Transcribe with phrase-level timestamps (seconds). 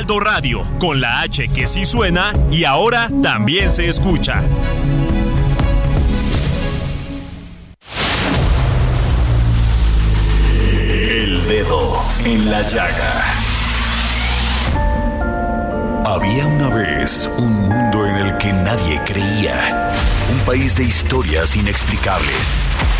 [0.00, 4.40] Heraldo Radio, con la H que sí suena y ahora también se escucha.
[10.62, 13.24] El dedo en la llaga.
[16.06, 19.92] Había una vez un mundo en el que nadie creía.
[20.32, 22.58] Un país de historias inexplicables.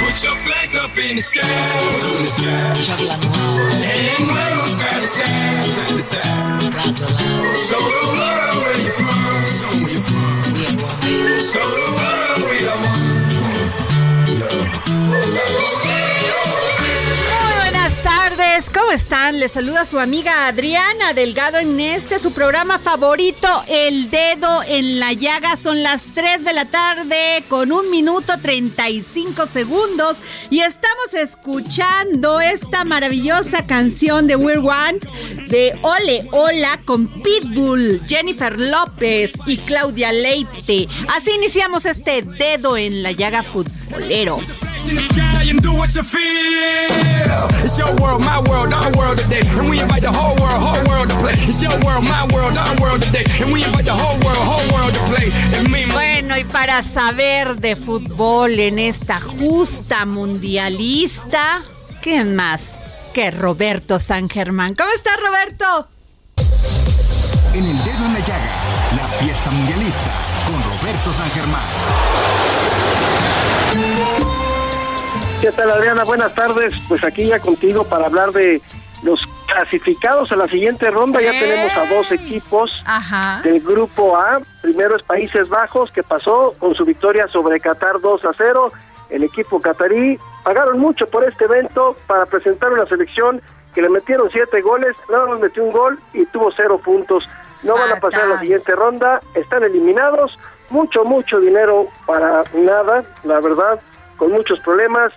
[0.00, 2.46] Put your flags up in the sky, in the sky.
[3.82, 6.60] And wave 'em side to side, side to side.
[7.68, 10.42] Show the world where you're from, show where you're from.
[11.50, 12.89] Show the world we are.
[18.90, 19.38] ¿Cómo están?
[19.38, 25.12] Les saluda su amiga Adriana Delgado en este su programa favorito, El Dedo en la
[25.12, 25.56] Llaga.
[25.56, 32.84] Son las 3 de la tarde con un minuto 35 segundos y estamos escuchando esta
[32.84, 34.98] maravillosa canción de We're One
[35.46, 40.88] de Ole Hola con Pitbull, Jennifer López y Claudia Leite.
[41.14, 44.40] Así iniciamos este Dedo en la Llaga futbolero.
[45.80, 47.48] What you feel.
[47.64, 49.40] It's your world, my world, our world today.
[49.46, 51.32] And we invite the whole world, whole world to play.
[51.48, 53.24] It's your world, my world, our world today.
[53.40, 55.32] And we invite the whole world, whole world to play.
[55.56, 61.62] And me, Bueno, y para saber de fútbol en esta justa mundialista,
[62.02, 62.78] ¿quién más
[63.14, 64.74] que Roberto San Germán?
[64.74, 65.88] ¿Cómo está Roberto?
[67.54, 68.52] En el dedo en la llaga,
[68.96, 70.12] la fiesta mundialista
[70.46, 72.49] con Roberto San Germán.
[75.40, 76.04] ¿Qué tal Adriana?
[76.04, 76.74] Buenas tardes.
[76.88, 78.60] Pues aquí ya contigo para hablar de
[79.02, 81.20] los clasificados a la siguiente ronda.
[81.22, 81.40] Ya ¡Ey!
[81.40, 83.40] tenemos a dos equipos Ajá.
[83.42, 84.40] del grupo A.
[84.60, 88.70] Primero es Países Bajos que pasó con su victoria sobre Qatar 2 a 0.
[89.08, 93.40] El equipo catarí pagaron mucho por este evento para presentar una selección
[93.74, 97.28] que le metieron siete goles, nada más metió un gol y tuvo cero puntos.
[97.62, 100.38] No van a pasar a la siguiente ronda, están eliminados,
[100.70, 103.80] mucho, mucho dinero para nada, la verdad,
[104.16, 105.12] con muchos problemas,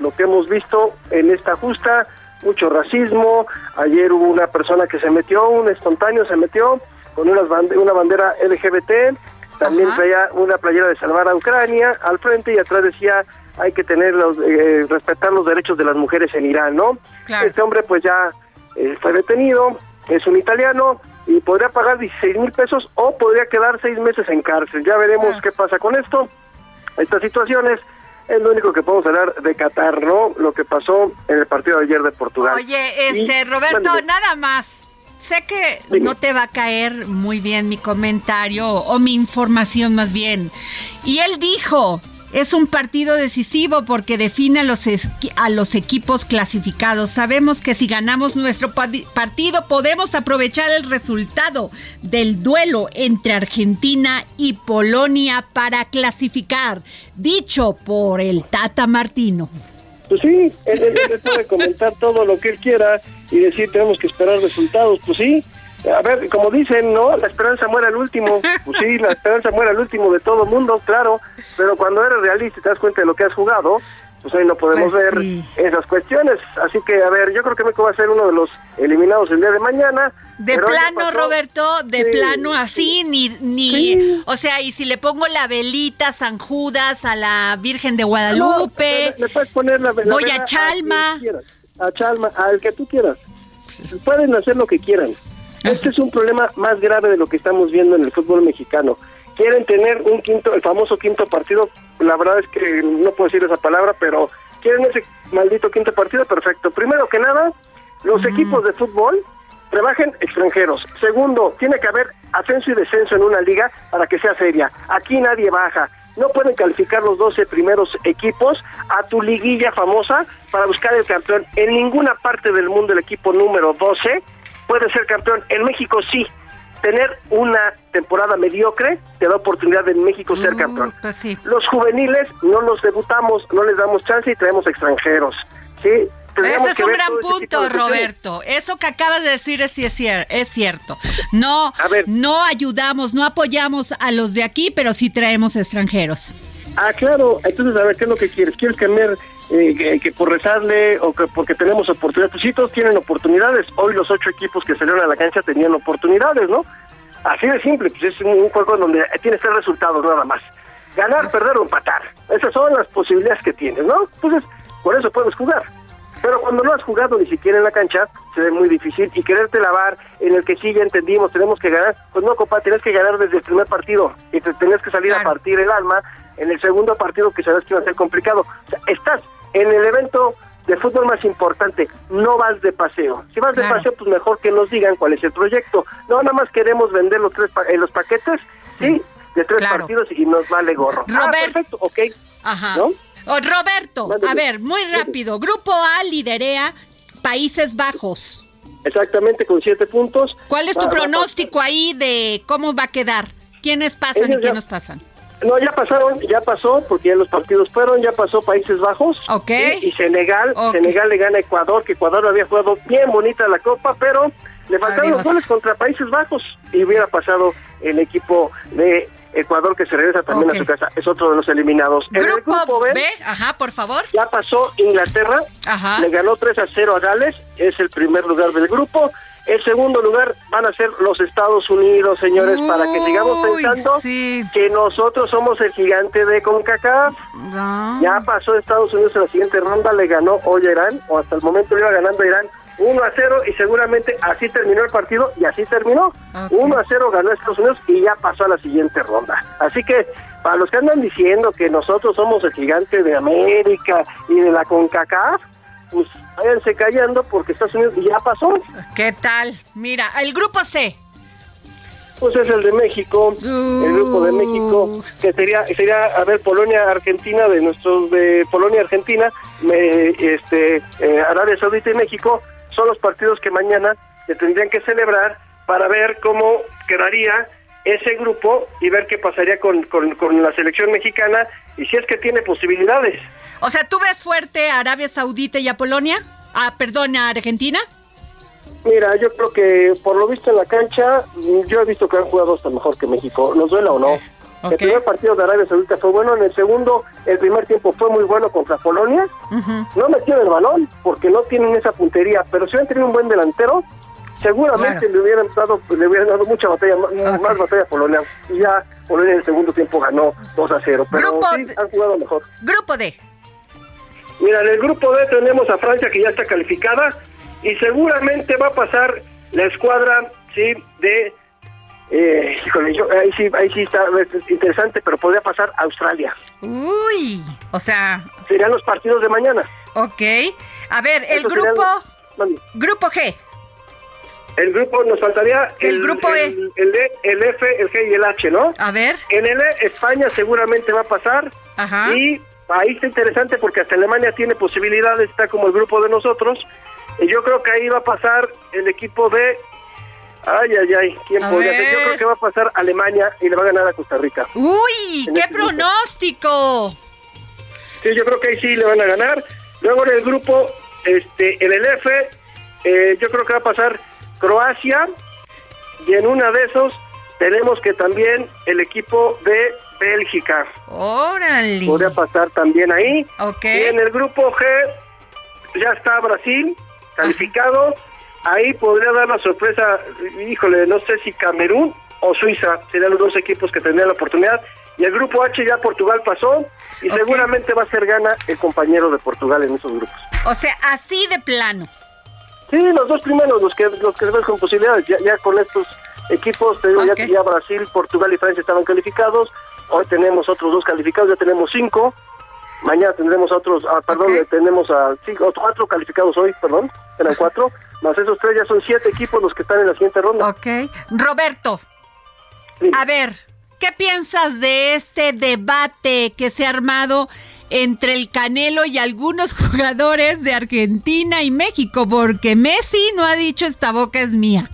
[0.00, 2.06] lo que hemos visto en esta justa,
[2.42, 3.46] mucho racismo,
[3.76, 6.80] ayer hubo una persona que se metió, un espontáneo se metió
[7.14, 9.16] con unas bande- una bandera LGBT,
[9.58, 9.96] también Ajá.
[9.96, 13.24] traía una playera de salvar a Ucrania al frente y atrás decía
[13.56, 16.98] hay que tener los, eh, respetar los derechos de las mujeres en Irán, ¿no?
[17.26, 17.46] Claro.
[17.46, 18.30] Este hombre pues ya
[18.74, 19.78] eh, fue detenido,
[20.08, 24.42] es un italiano y podría pagar 16 mil pesos o podría quedar seis meses en
[24.42, 24.84] cárcel.
[24.84, 25.40] Ya veremos Ah.
[25.40, 26.28] qué pasa con esto.
[26.98, 27.80] Estas situaciones
[28.28, 30.34] es lo único que podemos hablar de Qatar, ¿no?
[30.38, 32.54] Lo que pasó en el partido de ayer de Portugal.
[32.56, 34.66] Oye, este, Y- Roberto, nada más.
[35.18, 36.04] Sé que Dime.
[36.04, 40.50] no te va a caer muy bien mi comentario o mi información más bien.
[41.04, 42.00] Y él dijo,
[42.34, 44.84] es un partido decisivo porque define a los,
[45.36, 47.10] a los equipos clasificados.
[47.10, 51.70] Sabemos que si ganamos nuestro partido podemos aprovechar el resultado
[52.02, 56.82] del duelo entre Argentina y Polonia para clasificar.
[57.16, 59.48] Dicho por el Tata Martino.
[60.08, 63.00] Pues sí, él, él- él puede comentar todo lo que él quiera
[63.30, 64.98] y decir tenemos que esperar resultados.
[65.06, 65.42] Pues sí,
[65.90, 67.16] a ver, como dicen, ¿no?
[67.16, 68.40] La esperanza muere al último.
[68.64, 71.20] Pues sí, la esperanza muere al último de todo mundo, claro.
[71.56, 73.78] Pero cuando eres realista y te das cuenta de lo que has jugado,
[74.22, 75.44] pues ahí no podemos Pues ver sí.
[75.56, 76.38] esas cuestiones.
[76.64, 78.48] Así que, a ver, yo creo que México va a ser uno de los
[78.78, 80.12] eliminados el día de mañana.
[80.38, 81.10] De plano.
[81.12, 86.12] Roberto, de Sí, plano así, ni, ni, o sea, y si le pongo la velita
[86.12, 90.44] San Judas a la Virgen de Guadalupe, le, le puedes poner la, la voy a
[90.44, 91.18] Chalma.
[91.20, 91.44] quien quieras,
[91.78, 93.18] A Chalma, al que tú quieras.
[94.04, 95.10] Pueden hacer lo que quieran.
[95.64, 98.98] Este es un problema más grave de lo que estamos viendo en el fútbol mexicano.
[99.34, 101.70] Quieren tener un quinto, el famoso quinto partido.
[102.00, 104.30] La verdad es que no puedo decir esa palabra, pero
[104.60, 106.26] quieren ese maldito quinto partido.
[106.26, 106.70] Perfecto.
[106.70, 107.50] Primero que nada,
[108.04, 109.24] los equipos de fútbol
[109.72, 110.86] rebajen extranjeros.
[111.00, 114.70] Segundo, tiene que haber ascenso y descenso en una liga para que sea seria.
[114.88, 115.88] Aquí nadie baja.
[116.16, 121.44] No pueden calificar los 12 primeros equipos a tu liguilla famosa para buscar el campeón.
[121.56, 124.22] En ninguna parte del mundo el equipo número 12
[124.66, 125.42] puede ser campeón.
[125.48, 126.26] En México sí.
[126.82, 130.94] Tener una temporada mediocre te da oportunidad en México ser Uh, campeón.
[131.00, 131.38] pues sí.
[131.44, 135.34] Los juveniles no los debutamos, no les damos chance y traemos extranjeros.
[135.82, 135.88] ¿sí?
[136.34, 137.68] Tendríamos Ese es un gran punto, de.
[137.70, 138.42] Roberto.
[138.44, 139.94] Eso que acabas de decir es, es,
[140.28, 140.98] es cierto.
[141.32, 142.04] No, A ver.
[142.06, 146.74] no ayudamos, no apoyamos a los de aquí, pero sí traemos extranjeros.
[146.76, 147.38] Ah, claro.
[147.44, 148.56] Entonces, a ver, ¿qué es lo que quieres?
[148.56, 149.10] ¿Quieres cambiar
[149.54, 152.32] eh, que, que por rezarle o que porque tenemos oportunidades?
[152.32, 153.66] Pues sí, todos tienen oportunidades.
[153.76, 156.64] Hoy los ocho equipos que salieron a la cancha tenían oportunidades, ¿no?
[157.24, 160.42] Así de simple, pues es un, un juego donde tienes tres resultados nada más.
[160.96, 162.02] Ganar, perder o empatar.
[162.28, 164.08] Esas son las posibilidades que tienes, ¿no?
[164.14, 164.44] Entonces,
[164.82, 165.62] por eso puedes jugar.
[166.22, 169.10] Pero cuando no has jugado ni siquiera en la cancha, se ve muy difícil.
[169.14, 171.94] Y quererte lavar en el que sí ya entendimos, tenemos que ganar.
[172.12, 174.12] Pues no, compa, tienes que ganar desde el primer partido.
[174.32, 175.28] Y te tenías que salir Claro.
[175.28, 176.02] a partir el alma
[176.36, 178.40] en el segundo partido que sabes que iba a ser complicado.
[178.40, 179.22] O sea, estás
[179.54, 180.34] en el evento
[180.66, 183.24] de fútbol más importante, no vas de paseo.
[183.34, 183.68] Si vas Claro.
[183.68, 185.84] de paseo, pues mejor que nos digan cuál es el proyecto.
[186.08, 188.40] No, nada más queremos vender los tres pa- eh, los paquetes,
[188.78, 188.84] Sí.
[188.98, 189.02] sí,
[189.34, 189.78] de tres Claro.
[189.80, 191.04] partidos y nos vale gorro.
[191.12, 191.98] Ah, Robert- perfecto, ok.
[192.42, 192.76] Ajá.
[192.76, 192.92] ¿No?
[193.26, 195.38] Oh, Roberto, a ver, muy rápido.
[195.38, 196.72] Grupo A liderea
[197.22, 198.46] Países Bajos.
[198.84, 200.36] Exactamente, con siete puntos.
[200.48, 203.28] ¿Cuál es tu pronóstico ahí de cómo va a quedar?
[203.62, 205.00] ¿Quiénes pasan y Ellos ya- quiénes pasan?
[205.44, 209.28] No, ya pasaron, ya pasó, porque ya los partidos fueron, ya pasó Países Bajos.
[209.30, 209.50] Ok.
[209.50, 210.54] Y, y Senegal.
[210.72, 214.30] Senegal le gana a Ecuador, que Ecuador había jugado bien bonita la Copa, pero
[214.68, 215.16] le faltaron Adiós.
[215.18, 216.42] los goles contra Países Bajos
[216.72, 217.52] y hubiera pasado
[217.82, 220.88] el equipo de Ecuador que se regresa también a su casa.
[220.96, 222.06] Es otro de los eliminados.
[222.12, 224.04] En el Grupo, grupo B, B, ajá, por favor.
[224.12, 225.98] ya pasó Inglaterra, Ajá.
[226.00, 229.10] le ganó 3 a 0 a Gales, es el primer lugar del grupo.
[229.46, 234.42] El segundo lugar van a ser los Estados Unidos, señores, para que sigamos pensando sí.
[234.54, 237.14] que nosotros somos el gigante de CONCACAF.
[237.52, 238.00] No.
[238.00, 241.36] Ya pasó Estados Unidos en la siguiente ronda, le ganó hoy a Irán, o hasta
[241.36, 242.46] el momento iba ganando Irán
[242.78, 246.06] 1 a 0 y seguramente así terminó el partido y así terminó.
[246.06, 246.50] Ok.
[246.50, 249.44] 1 a 0 ganó Estados Unidos y ya pasó a la siguiente ronda.
[249.60, 250.06] Así que
[250.42, 254.64] para los que andan diciendo que nosotros somos el gigante de América y de la
[254.64, 255.40] CONCACAF,
[255.90, 258.54] pues váyanse callando porque Estados Unidos ya pasó.
[258.94, 259.58] ¿Qué tal?
[259.74, 260.94] Mira, el grupo C.
[262.20, 266.88] Pues es el de México, el grupo de México, que sería, sería a ver, Polonia,
[266.88, 269.32] Argentina, de nuestros, de Polonia, Argentina,
[269.62, 272.40] me- este, eh, Arabia Saudita y México,
[272.70, 273.96] son los partidos que mañana
[274.26, 277.48] se tendrían que celebrar para ver cómo quedaría
[277.84, 281.46] ese grupo y ver qué pasaría con, con, con la selección mexicana
[281.76, 283.20] y si es que tiene posibilidades.
[283.60, 286.16] O sea, ¿tú ves fuerte a Arabia Saudita y a Polonia?
[286.54, 287.78] Ah, perdón, a Argentina.
[288.84, 291.24] Mira, yo creo que por lo visto en la cancha,
[291.66, 294.18] yo he visto que han jugado hasta mejor que México, nos duela o no.
[294.70, 298.08] El primer partido de Arabia Saudita fue bueno, en el segundo, el primer tiempo fue
[298.08, 299.26] muy bueno contra Polonia.
[299.94, 303.28] No metieron el balón porque no tienen esa puntería, pero si hubieran tenido un buen
[303.28, 303.84] delantero,
[304.44, 305.14] seguramente Claro.
[305.14, 307.40] le hubieran dado le hubieran dado mucha batalla, más, Ok.
[307.42, 308.20] más batalla a Polonia.
[308.48, 311.90] Y ya Polonia en el segundo tiempo ganó 2 a 0, pero Grupo sí han
[311.90, 312.42] jugado mejor.
[312.62, 313.18] Grupo D.
[314.40, 317.16] Mira, en el grupo D tenemos a Francia que ya está calificada
[317.62, 319.20] y seguramente va a pasar
[319.52, 321.34] la escuadra, sí, de...
[322.10, 324.00] Eh, híjole, yo- ahí sí, ahí sí está
[324.36, 326.34] es interesante, pero podría pasar Australia.
[326.60, 329.62] Uy, o sea, Serían los partidos de mañana.
[329.94, 330.22] ok.
[330.90, 331.82] A ver, el grupo,
[332.74, 333.34] grupo G.
[334.56, 336.46] El grupo nos faltaría El grupo E.
[336.46, 338.72] el, el, E, el F, el G y el H, ¿no?
[338.78, 341.50] A ver, En el E, España seguramente va a pasar.
[341.76, 342.12] Ajá.
[342.14, 346.58] Y ahí está interesante porque hasta Alemania tiene posibilidades, está como el grupo de nosotros.
[347.18, 349.58] Y yo creo que ahí va a pasar el equipo de.
[350.46, 351.72] Ay, ay, ay, ¿quién A podría?
[351.72, 354.46] Yo creo que va a pasar Alemania y le va a ganar a Costa Rica.
[354.54, 355.68] uy, qué este grupo.
[355.70, 356.94] pronóstico.
[358.02, 359.42] Sí, yo creo que ahí sí le van a ganar.
[359.80, 360.70] Luego en el grupo,
[361.06, 362.28] este, en el F,
[362.84, 363.98] eh, yo creo que va a pasar
[364.44, 365.08] Croacia.
[366.06, 366.94] Y en una de esos
[367.38, 370.66] tenemos que también el equipo de Bélgica.
[370.88, 371.86] Órale.
[371.86, 373.26] Podría pasar también ahí.
[373.38, 373.64] Ok.
[373.64, 374.64] Y en el grupo G
[375.80, 376.76] ya está Brasil
[377.16, 377.94] calificado.
[378.44, 379.98] Ahí podría dar la sorpresa,
[380.46, 384.60] híjole, no sé si Camerún o Suiza serían los dos equipos que tendrían la oportunidad.
[384.98, 386.64] Y el grupo H ya Portugal pasó
[387.02, 390.14] y seguramente va a ser gana el compañero de Portugal en esos grupos.
[390.44, 391.86] O sea, así de plano.
[392.74, 395.86] Sí, los dos primeros, los que los que ven con posibilidades, ya, ya con estos
[396.30, 397.14] equipos, te digo, Ok.
[397.16, 399.48] ya, ya Brasil, Portugal y Francia estaban calificados,
[399.90, 402.12] hoy tenemos otros dos calificados, ya tenemos cinco,
[402.82, 406.90] mañana tendremos otros, ah, perdón, eh, tenemos a cinco, cuatro calificados hoy, perdón,
[407.20, 407.70] eran cuatro,
[408.02, 410.48] más esos tres ya son siete equipos los que están en la siguiente ronda.
[410.48, 410.66] Ok.
[411.10, 411.80] Roberto,
[412.80, 412.90] Sí.
[412.92, 413.36] a ver,
[413.78, 417.28] ¿qué piensas de este debate que se ha armado
[417.70, 422.08] entre el Canelo y algunos jugadores de Argentina y México?
[422.08, 424.70] Porque Messi no ha dicho esta boca es mía.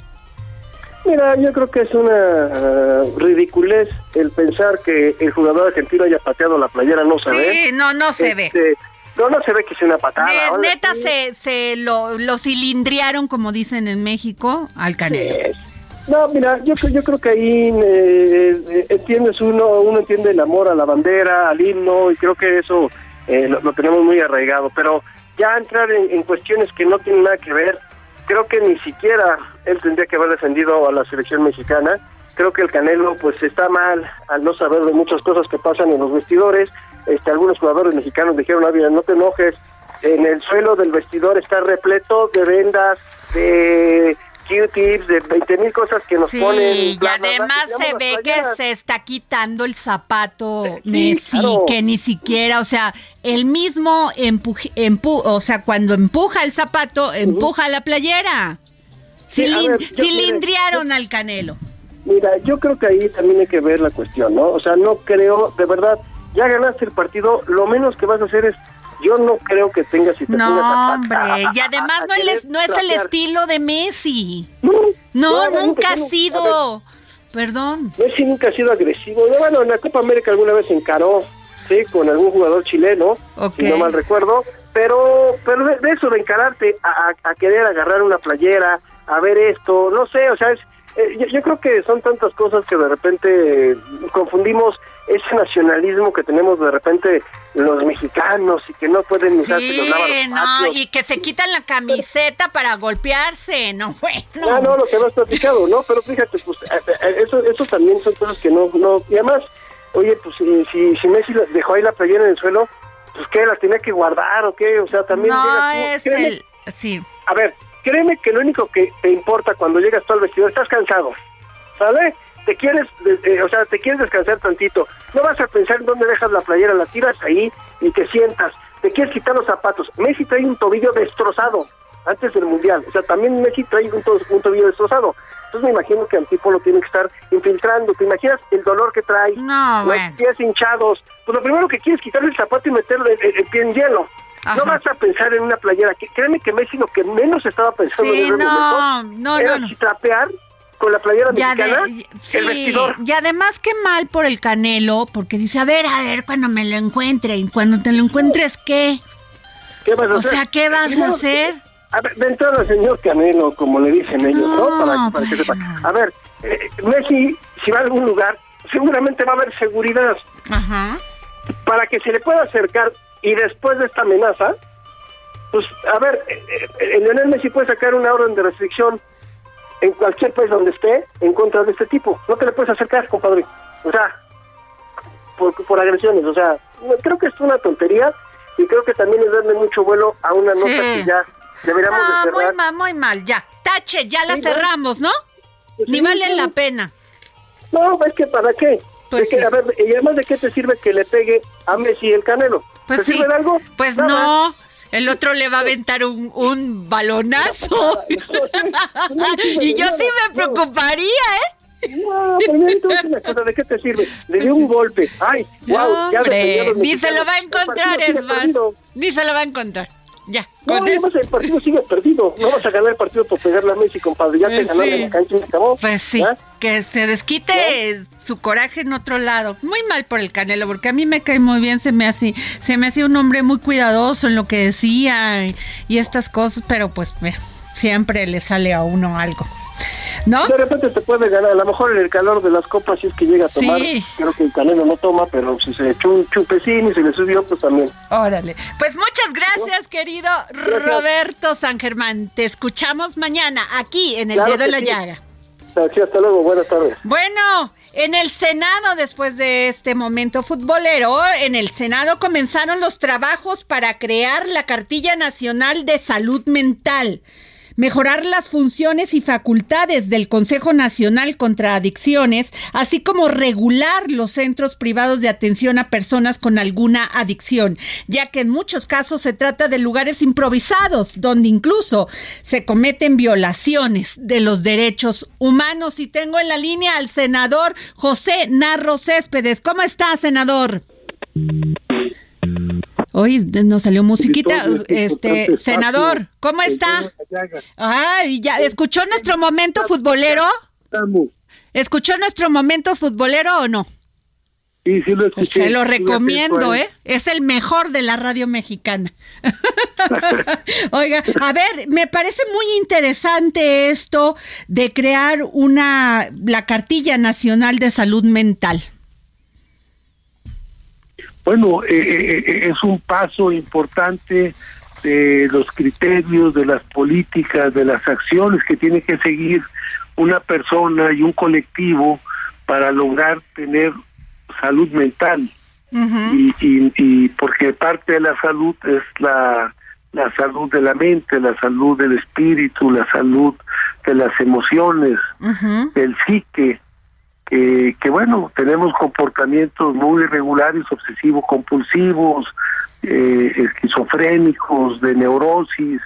[1.07, 6.19] Mira, yo creo que es una ah, ridiculez el pensar que el jugador argentino haya
[6.19, 7.53] pateado la playera, no se ve.
[7.67, 8.47] Sí, no, no se ve.
[8.47, 8.75] Este,
[9.17, 10.31] No, no se ve que sea una patada.
[10.59, 15.35] Neta sí, se, se lo, lo cilindriaron, como dicen en México, al Canelo.
[15.37, 15.53] eh,
[16.09, 20.75] No, mira, yo, yo creo que ahí eh, entiendes uno, uno entiende el amor a
[20.75, 22.91] la bandera, al himno, y creo que eso
[23.27, 24.71] eh, lo, lo tenemos muy arraigado.
[24.75, 25.03] Pero
[25.39, 27.79] ya entrar en, cuestiones que no tienen nada que ver,
[28.27, 31.99] creo que ni siquiera él tendría que haber defendido a la selección mexicana.
[32.35, 35.93] Creo que el Canelo pues está mal al no saber de muchas cosas que pasan
[35.93, 36.71] en los vestidores.
[37.07, 39.55] Este, algunos jugadores mexicanos dijeron, "Ah, no te enojes,
[40.03, 42.99] en el suelo del vestidor está repleto de vendas,
[43.35, 44.17] de
[44.51, 46.73] Q-tips, de 20 mil cosas que nos ponen.
[46.75, 50.91] Sí, y bla, bla, bla, además se ve que se está quitando el zapato Sí,
[50.91, 51.65] Messi, claro.
[51.67, 52.93] que ni siquiera, o sea,
[53.23, 58.59] el mismo empuj- empu- o sea, cuando empuja el zapato, empuja la playera.
[59.31, 61.57] Cilin- ver, cilindriaron al Canelo.
[62.05, 64.49] Mira, yo creo que ahí también hay que ver la cuestión, ¿no?
[64.49, 65.99] O sea, no creo, de verdad,
[66.35, 68.57] ya ganaste el partido, lo menos que vas a hacer es,
[69.03, 71.17] yo no creo que tengas si te pongas a- No, hombre,
[71.55, 74.49] y además no, el no es el estilo de Messi.
[74.63, 74.73] No,
[75.13, 76.83] No, no, nunca ha sido.
[77.33, 77.93] Perdón.
[77.99, 79.23] Messi nunca ha sido agresivo.
[79.39, 81.23] Bueno, en la Copa América alguna vez se encaró,
[81.69, 83.17] sí, con algún jugador chileno,
[83.57, 84.45] si no mal recuerdo.
[84.73, 89.21] Pero, pero de, de eso de encararte a, a- a querer agarrar una playera, a
[89.21, 90.61] ver esto, no sé, o sea, es,
[90.97, 93.77] eh, yo, yo creo que son tantas cosas que de repente eh,
[94.13, 94.77] confundimos
[95.15, 97.23] ese nacionalismo que tenemos de repente
[97.55, 101.63] los mexicanos y que no pueden los Sí, los no, y que se quitan la
[101.63, 104.21] camiseta para golpearse, no, bueno.
[104.49, 105.83] Ah, no, lo que has platicado, ¿no?
[105.83, 109.43] Pero fíjate, pues eh, eh, eso, eso también son cosas que no, no, y además,
[109.93, 112.69] oye, pues si, si Messi dejó ahí la playera en el suelo,
[113.15, 116.45] pues qué, la tenía que guardar o qué, o sea, también no es créeme- el...
[116.73, 117.01] Sí.
[117.27, 120.69] a ver, créeme que lo único que te importa cuando llegas tú al vestidor, estás
[120.69, 121.11] cansado,
[121.79, 122.15] ¿sale?
[122.51, 122.89] Te quieres,
[123.23, 126.41] eh, o sea, te quieres descansar tantito, no vas a pensar en dónde dejas la
[126.41, 128.53] playera, la tiras ahí y te sientas,
[128.83, 131.69] te quieres quitar los zapatos, Messi trae un tobillo destrozado
[132.07, 135.15] antes del Mundial, o sea, también Messi trae un, to- un tobillo destrozado,
[135.45, 138.91] entonces me imagino que al tipo lo tiene que estar infiltrando, ¿te imaginas el dolor
[138.93, 139.37] que trae?
[139.37, 143.13] No, los pies hinchados, pues lo primero que quieres es quitarle el zapato y meterle
[143.21, 144.09] el, el pie en hielo.
[144.45, 144.57] Ajá.
[144.57, 145.95] No vas a pensar en una playera.
[145.95, 148.51] que- Créeme que Messi lo que menos estaba pensando Sí, en ese no,
[149.01, 149.77] momento no, era no, no.
[149.79, 150.29] trapear
[150.81, 152.97] con la playera Ya mexicana de- sí, el vestidor.
[153.05, 156.65] y además qué mal por el Canelo, porque dice, a ver, a ver, cuando me
[156.65, 158.99] lo encuentre, y cuando te lo encuentres, ¿qué?
[159.85, 160.31] ¿Qué vas a O hacer?
[160.33, 161.55] sea, ¿qué vas a hacer?
[161.93, 164.71] A ver, de entrada, señor Canelo, como le dicen ellos, ¿no?
[164.71, 165.55] No, Para, para que sepa.
[165.85, 166.13] A ver,
[166.45, 168.39] eh, Messi, si va a algún lugar,
[168.73, 170.17] seguramente va a haber seguridad
[170.51, 170.97] Ajá.
[171.65, 172.91] para que se le pueda acercar
[173.23, 174.55] y después de esta amenaza,
[175.53, 176.43] pues, a ver, eh,
[176.81, 178.99] eh, Lionel Messi puede sacar una orden de restricción
[179.81, 182.19] en cualquier país donde esté en contra de este tipo.
[182.29, 183.45] No te le puedes acercar, compadre.
[183.85, 184.15] O sea,
[185.39, 186.25] por, por agresiones.
[186.25, 186.59] O sea,
[187.03, 188.13] creo que es una tontería
[188.59, 190.77] y creo que también es darle mucho vuelo a una nota Sí.
[190.77, 191.25] que ya
[191.63, 192.55] deberíamos No, de Ah, muy cerrar.
[192.55, 193.45] mal, muy mal, ya.
[193.63, 195.11] Tache, ya la cerramos, ¿no?
[195.77, 196.91] Pues Ni sí, vale la pena.
[197.73, 198.81] No, es que ¿para qué?
[199.11, 199.39] Pues sí.
[199.41, 202.63] A ver, y además de qué te sirve que le pegue a Messi el Canelo.
[202.87, 203.61] Pues ¿Te sirve de algo?
[203.77, 204.09] Pues Nada.
[204.11, 204.55] no.
[204.93, 208.01] El otro le va a aventar un, un balonazo.
[209.61, 211.57] y yo sí me preocuparía, ¿eh?
[211.89, 214.07] No, pero cosa, ¿de qué te sirve?
[214.29, 215.11] Le dio un golpe.
[215.19, 216.23] Ay, wow, ya
[216.75, 218.49] ni se lo va a encontrar, es más.
[218.95, 219.89] Ni se lo va a encontrar.
[220.31, 222.35] Ya, No, además el partido sigue perdido.
[222.41, 224.39] No vas a ganar el partido por pegarle a Messi, compadre.
[224.39, 224.95] Ya te Pues ganaron sí.
[224.95, 225.77] en la cancha y acabó.
[225.77, 226.23] Pues sí,
[226.61, 229.57] que se desquite su coraje en otro lado.
[229.63, 232.35] Muy mal por el Canelo, porque a mí me cae muy bien, se me hace,
[232.61, 235.57] se me hace un hombre muy cuidadoso en lo que decía y,
[235.89, 237.13] y estas cosas, pero pues
[237.75, 239.47] siempre le sale a uno algo.
[240.27, 240.47] ¿No?
[240.47, 243.07] De repente te puede ganar, a lo mejor en el calor de las copas, si
[243.07, 243.81] es que llega a tomar.
[243.81, 244.05] Sí.
[244.17, 247.13] Creo que el Canelo no toma, pero si se echó un chupecín y se le
[247.13, 247.91] subió, pues también.
[248.11, 248.55] Órale.
[248.79, 252.31] Pues muchas gracias, querido Roberto San Germán.
[252.35, 254.85] Te escuchamos mañana aquí en El Claro Dedo que la sí.
[254.87, 255.21] Llaga.
[255.77, 256.97] Así, hasta luego, buenas tardes.
[257.05, 263.65] Bueno, en el Senado, después de este momento futbolero, en el Senado comenzaron los trabajos
[263.65, 267.23] para crear la Cartilla Nacional de Salud Mental.
[267.81, 274.77] Mejorar las funciones y facultades del Consejo Nacional contra Adicciones, así como regular los centros
[274.77, 279.69] privados de atención a personas con alguna adicción, ya que en muchos casos se trata
[279.69, 282.07] de lugares improvisados, donde incluso
[282.43, 286.01] se cometen violaciones de los derechos humanos.
[286.01, 289.63] Y tengo en la línea al senador José Narro Céspedes.
[289.63, 290.83] ¿Cómo está, senador?
[293.13, 294.67] Hoy nos salió musiquita.
[294.89, 297.13] Este, senador, ¿cómo está?
[297.77, 300.45] Ay, ya, ¿escuchó nuestro momento futbolero?
[301.73, 303.87] ¿Escuchó nuestro momento futbolero o no?
[304.85, 305.65] Sí, sí lo escuché.
[305.65, 306.89] Se lo recomiendo, ¿eh?
[307.05, 309.13] Es el mejor de la radio mexicana.
[310.93, 314.37] Oiga, a ver, me parece muy interesante esto
[314.69, 318.83] de crear una la cartilla nacional de salud mental.
[321.51, 324.55] Bueno, eh, eh, eh, es un paso importante
[325.03, 329.61] de los criterios, de las políticas, de las acciones que tiene que seguir
[330.15, 332.21] una persona y un colectivo
[332.67, 333.93] para lograr tener
[334.61, 335.51] salud mental.
[335.91, 339.75] y, y, y, porque parte de la salud es la,
[340.13, 343.57] la salud de la mente, la salud del espíritu, la salud
[344.07, 345.19] de las emociones,
[345.97, 346.81] del psique,
[347.51, 352.47] que, que bueno, tenemos comportamientos muy irregulares, obsesivos compulsivos,
[353.03, 356.01] eh, esquizofrénicos, de neurosis,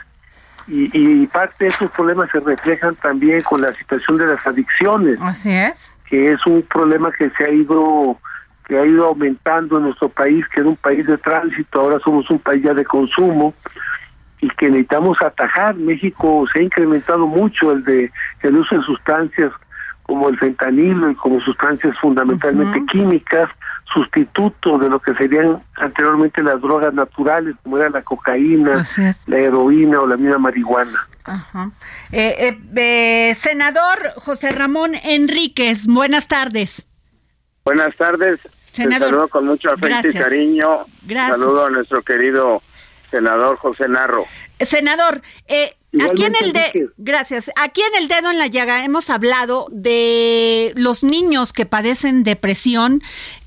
[0.66, 5.20] y, y parte de esos problemas se reflejan también con la situación de las adicciones.
[5.20, 5.94] Así es.
[6.06, 8.18] Que es un problema que se ha ido
[8.66, 12.30] que ha ido aumentando en nuestro país, que era un país de tránsito, ahora somos
[12.30, 13.52] un país ya de consumo
[14.40, 15.74] y que necesitamos atajar.
[15.74, 18.10] México se ha incrementado mucho el de
[18.42, 19.52] el uso de sustancias
[20.04, 23.48] como el fentanilo y como sustancias fundamentalmente químicas,
[23.92, 28.86] sustituto de lo que serían anteriormente las drogas naturales, como era la cocaína,
[29.26, 30.98] la heroína o la misma marihuana.
[31.24, 31.70] Ajá.
[32.12, 36.86] Eh, eh, senador José Ramón Enríquez, buenas tardes.
[37.64, 38.40] Buenas tardes.
[38.72, 38.98] Senador.
[39.00, 40.86] Te saludo con mucho afecto y cariño.
[41.02, 41.38] Gracias.
[41.38, 42.62] Saludo a nuestro querido
[43.10, 44.24] senador José Narro.
[44.60, 49.10] Senador, eh, aquí en el de gracias, aquí en el dedo en la llaga hemos
[49.10, 53.02] hablado de los niños que padecen depresión,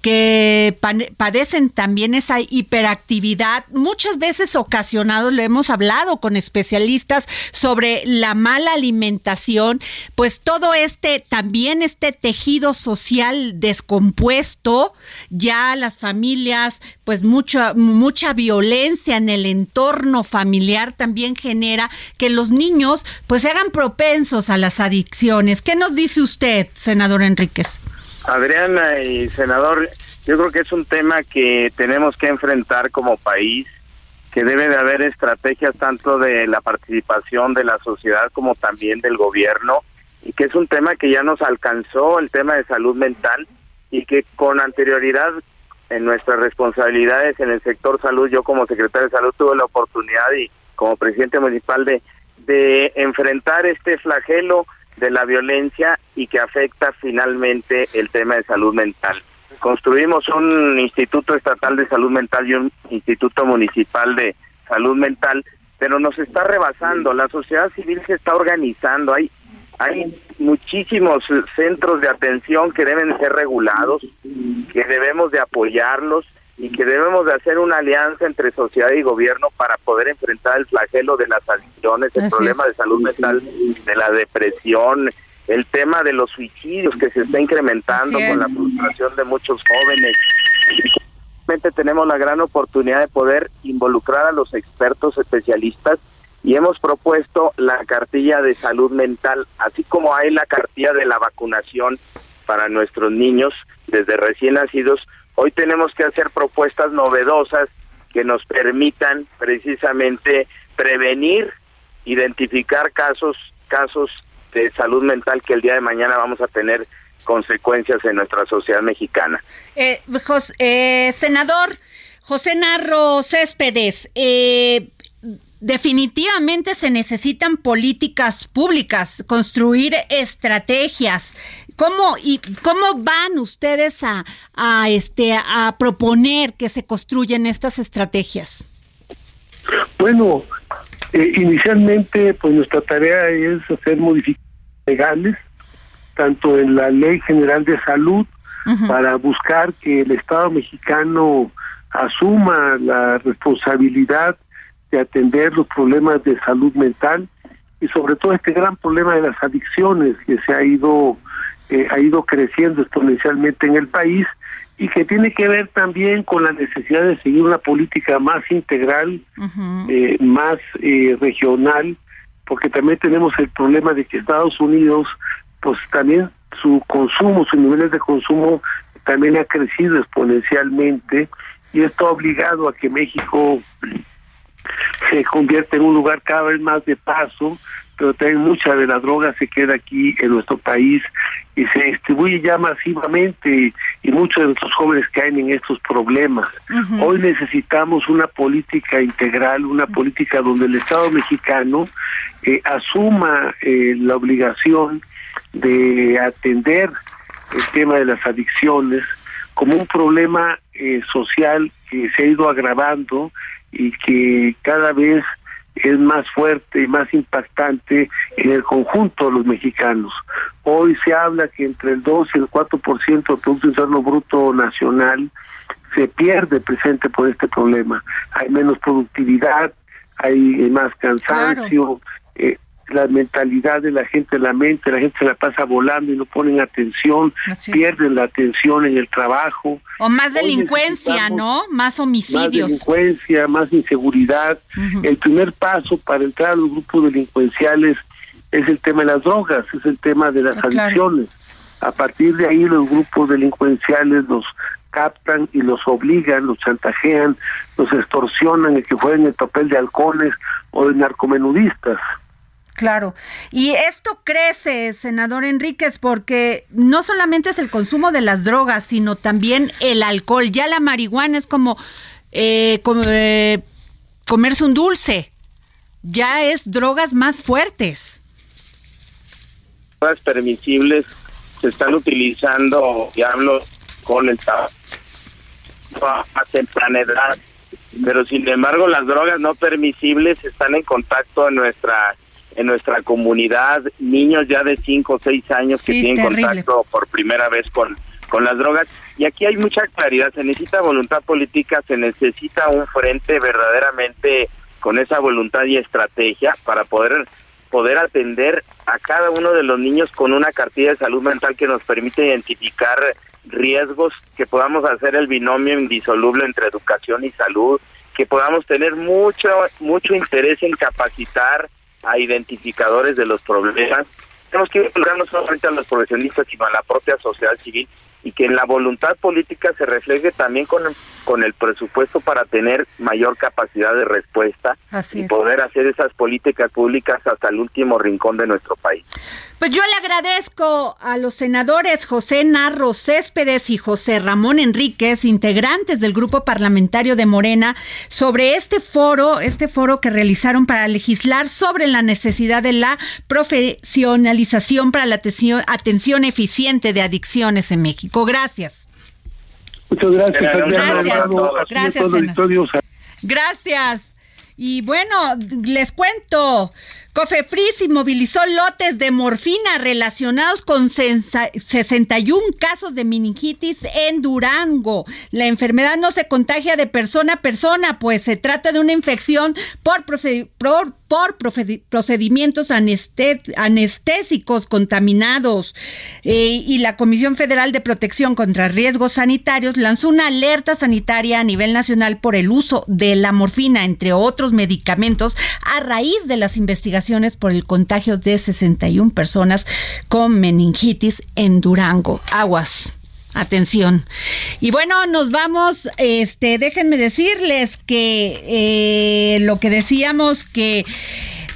[0.07, 0.77] que
[1.17, 8.71] padecen también esa hiperactividad, muchas veces ocasionado, lo hemos hablado con especialistas sobre la mala
[8.71, 9.81] alimentación,
[10.15, 14.93] pues todo este también este tejido social descompuesto,
[15.29, 22.49] ya las familias, pues mucha mucha violencia en el entorno familiar también genera que los
[22.49, 25.61] niños pues se hagan propensos a las adicciones.
[25.61, 27.81] ¿Qué nos dice usted, senador Enríquez?
[28.27, 29.89] Adriana y senador,
[30.27, 33.65] yo creo que es un tema que tenemos que enfrentar como país,
[34.33, 39.15] que debe de haber estrategias tanto de la participación de la sociedad como también del
[39.15, 39.79] gobierno,
[40.23, 43.47] y que es un tema que ya nos alcanzó, el tema de salud mental,
[43.89, 45.31] y que con anterioridad
[45.89, 50.29] en nuestras responsabilidades en el sector salud, yo como secretario de salud tuve la oportunidad
[50.37, 52.01] y como presidente municipal de,
[52.39, 58.73] de enfrentar este flagelo de la violencia y que afecta finalmente el tema de salud
[58.73, 59.21] mental.
[59.59, 64.35] Construimos un Instituto Estatal de Salud Mental y un Instituto Municipal de
[64.67, 65.43] Salud Mental,
[65.79, 69.31] pero nos está rebasando, la sociedad civil se está organizando, hay
[69.79, 71.23] hay muchísimos
[71.55, 74.01] centros de atención que deben ser regulados,
[74.73, 76.25] que debemos de apoyarlos
[76.57, 80.65] y que debemos de hacer una alianza entre sociedad y gobierno para poder enfrentar el
[80.65, 82.69] flagelo de las adicciones, el Así problema es.
[82.69, 83.41] de salud mental,
[83.85, 85.09] de la depresión,
[85.47, 88.37] el tema de los suicidios que se está incrementando Así con es.
[88.37, 90.17] la frustración de muchos jóvenes.
[91.47, 95.99] Realmente tenemos la gran oportunidad de poder involucrar a los expertos especialistas
[96.43, 101.17] y hemos propuesto la cartilla de salud mental, así como hay la cartilla de la
[101.17, 101.97] vacunación
[102.45, 103.53] para nuestros niños
[103.87, 104.99] desde recién nacidos.
[105.35, 107.69] Hoy tenemos que hacer propuestas novedosas
[108.11, 111.53] que nos permitan precisamente prevenir,
[112.05, 114.09] identificar casos casos
[114.53, 116.87] de salud mental que el día de mañana vamos a tener
[117.23, 119.43] consecuencias en nuestra sociedad mexicana.
[119.75, 121.77] Eh, Jos- eh, senador
[122.23, 124.89] José Narro Céspedes, eh,
[125.59, 131.35] definitivamente se necesitan políticas públicas, construir estrategias.
[131.75, 138.65] ¿Cómo y cómo van ustedes a, a este a proponer que se construyan estas estrategias?
[139.99, 140.43] Bueno,
[141.13, 144.47] eh, inicialmente, pues nuestra tarea es hacer modificaciones
[144.85, 145.35] legales,
[146.15, 148.25] tanto en la Ley General de Salud,
[148.85, 151.49] para buscar que el Estado mexicano
[151.91, 154.35] asuma la responsabilidad
[154.91, 157.29] de atender los problemas de salud mental
[157.79, 161.17] y sobre todo este gran problema de las adicciones que se ha ido
[161.69, 164.25] eh, ha ido creciendo exponencialmente en el país
[164.77, 169.19] y que tiene que ver también con la necesidad de seguir una política más integral,
[169.89, 171.97] eh, más eh, regional,
[172.45, 175.07] porque también tenemos el problema de que Estados Unidos,
[175.61, 176.29] pues también
[176.61, 178.61] su consumo, sus niveles de consumo
[179.03, 181.27] también ha crecido exponencialmente
[181.73, 183.61] y esto ha obligado a que México
[185.09, 187.57] se convierta en un lugar cada vez más de paso,
[187.97, 191.01] pero también mucha de la droga se queda aquí en nuestro país
[191.55, 196.47] y se distribuye ya masivamente y, muchos de nuestros jóvenes caen en estos problemas.
[197.01, 201.87] Hoy necesitamos una política integral, una política donde el Estado mexicano
[202.43, 205.01] eh, asuma eh, la obligación
[205.53, 206.89] de atender
[207.53, 209.03] el tema de las adicciones
[209.53, 213.31] como un problema eh, social que se ha ido agravando
[213.71, 215.23] y que cada vez
[215.83, 220.13] es más fuerte y más impactante en el conjunto de los mexicanos.
[220.63, 225.29] Hoy se habla que entre el 2 y el 4% del Producto Interno Bruto Nacional
[225.95, 228.03] se pierde presente por este problema.
[228.31, 229.73] Hay menos productividad,
[230.17, 231.99] hay más cansancio,
[232.35, 232.57] eh,
[232.89, 236.25] la mentalidad de la gente, la mente, la gente se la pasa volando y no
[236.25, 237.33] ponen atención,
[237.71, 239.79] pierden la atención en el trabajo.
[239.99, 241.63] O más delincuencia, ¿no?
[241.71, 242.43] Más homicidios.
[242.43, 244.59] Más delincuencia, más inseguridad.
[245.03, 247.97] El primer paso para entrar a los grupos delincuenciales
[248.51, 251.29] es el tema de las drogas, es el tema de las ah, adicciones.
[251.81, 254.45] A partir de ahí los grupos delincuenciales los
[254.89, 257.37] captan y los obligan, los chantajean,
[257.77, 260.33] los extorsionan y que jueguen el papel de halcones
[260.71, 261.99] o de narcomenudistas.
[262.77, 263.15] Claro.
[263.49, 269.15] Y esto crece, senador Enríquez, porque no solamente es el consumo de las drogas, sino
[269.15, 270.51] también el alcohol.
[270.51, 271.75] Ya la marihuana es como,
[272.31, 273.59] eh, eh,
[274.27, 275.31] comerse un dulce.
[276.03, 278.21] Ya es drogas más fuertes.
[279.99, 281.07] Drogas permisibles
[281.59, 283.59] se están utilizando, y hablo
[284.03, 284.71] con el tabaco
[286.05, 287.39] a temprana edad,
[288.05, 292.15] pero sin embargo las drogas no permisibles están en contacto en nuestra
[292.57, 297.47] en nuestra comunidad niños ya de 5 o 6 años que tienen contacto por primera
[297.49, 297.95] vez con,
[298.29, 298.87] con las drogas.
[299.17, 304.97] Y aquí hay mucha claridad, se necesita voluntad política, se necesita un frente verdaderamente con
[304.97, 307.27] esa voluntad y estrategia para poder
[307.69, 311.67] poder atender a cada uno de los niños con una cartilla de salud mental que
[311.67, 312.97] nos permite identificar
[313.45, 317.79] riesgos, que podamos hacer el binomio indisoluble entre educación y salud,
[318.15, 321.69] que podamos tener mucho mucho interés en capacitar
[322.07, 324.07] a identificadores de los problemas.
[324.49, 327.87] Tenemos que involucrar no solamente a los profesionistas, sino a la propia sociedad civil
[328.23, 330.83] y que en la voluntad política se refleje también con,
[331.23, 334.75] con el presupuesto para tener mayor capacidad de respuesta
[335.13, 339.05] y poder hacer esas políticas públicas hasta el último rincón de nuestro país.
[339.59, 345.99] Pues yo le agradezco a los senadores José Narro Céspedes y José Ramón Enríquez, integrantes
[345.99, 347.75] del grupo parlamentario de Morena,
[348.07, 354.91] sobre este foro, este foro que realizaron para legislar sobre la necesidad de la profesionalización
[354.91, 358.25] para la atención, atención eficiente de adicciones en México.
[358.25, 358.89] Gracias.
[359.89, 360.53] Muchas gracias.
[360.67, 361.23] Gracias,
[361.67, 362.83] gracias.
[363.23, 364.16] Gracias.
[364.57, 365.13] Y bueno,
[365.63, 366.73] les cuento,
[367.17, 375.03] Cofepris inmovilizó lotes de morfina relacionados con 61 casos de meningitis en Durango.
[375.31, 379.55] La enfermedad no se contagia de persona a persona, pues se trata de una infección
[379.81, 380.05] por
[381.89, 385.73] procedimientos anestésicos contaminados.
[386.21, 391.43] Eh, y la Comisión Federal de Protección contra Riesgos Sanitarios lanzó una alerta sanitaria a
[391.43, 396.57] nivel nacional por el uso de la morfina, entre otros medicamentos, a raíz de las
[396.57, 399.65] investigaciones por el contagio de 61 personas
[400.07, 402.21] con meningitis en Durango.
[402.31, 402.93] Aguas.
[403.33, 404.05] Atención.
[404.61, 410.85] Y bueno, nos vamos, este, déjenme decirles que eh, lo que decíamos que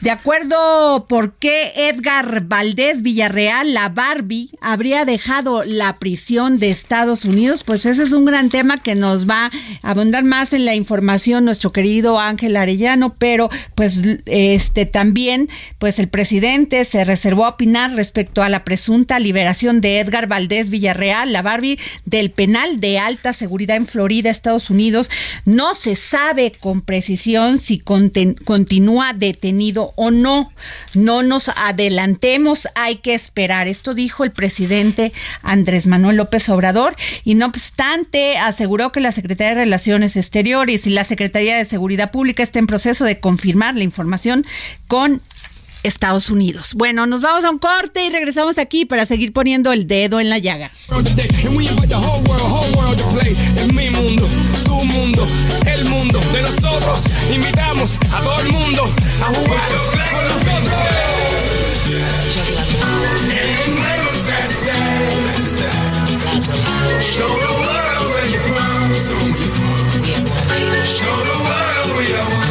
[0.02, 7.24] de acuerdo por qué Edgar Valdés Villarreal, la Barbie, habría dejado la prisión de Estados
[7.24, 9.52] Unidos, pues ese es un gran tema que nos va
[9.84, 16.00] a abundar más en la información nuestro querido Ángel Arellano, pero pues este también pues
[16.00, 21.32] el presidente se reservó a opinar respecto a la presunta liberación de Edgar Valdés Villarreal,
[21.32, 25.12] la Barbie del penal de alta seguridad en Florida, Estados Unidos.
[25.46, 30.52] No se sabe con precisión si continúa detenido o no.
[30.94, 33.68] No nos adelantemos, hay que esperar.
[33.68, 39.56] Esto dijo el presidente Andrés Manuel López Obrador y no obstante aseguró que la Secretaría
[39.56, 43.84] de Relaciones Exteriores y la Secretaría de Seguridad Pública está en proceso de confirmar la
[43.84, 44.46] información
[44.88, 45.22] con
[45.84, 46.74] Estados Unidos.
[46.76, 50.30] Bueno, nos vamos a un corte y regresamos aquí para seguir poniendo el dedo en
[50.30, 50.72] la llaga.
[57.32, 58.84] Invitamos a todo el mundo
[59.22, 59.62] a jugar
[72.02, 72.51] the world the.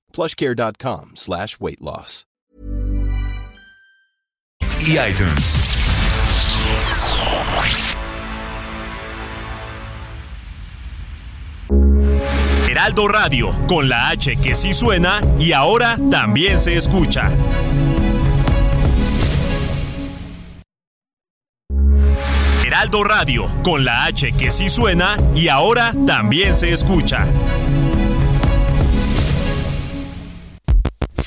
[0.11, 2.25] plushcare.com slash weight loss.
[4.85, 5.59] y iTunes.
[12.67, 17.29] Heraldo Radio, con la H que sí suena y ahora también se escucha.
[22.65, 27.25] Heraldo Radio, con la H que sí suena y ahora también se escucha.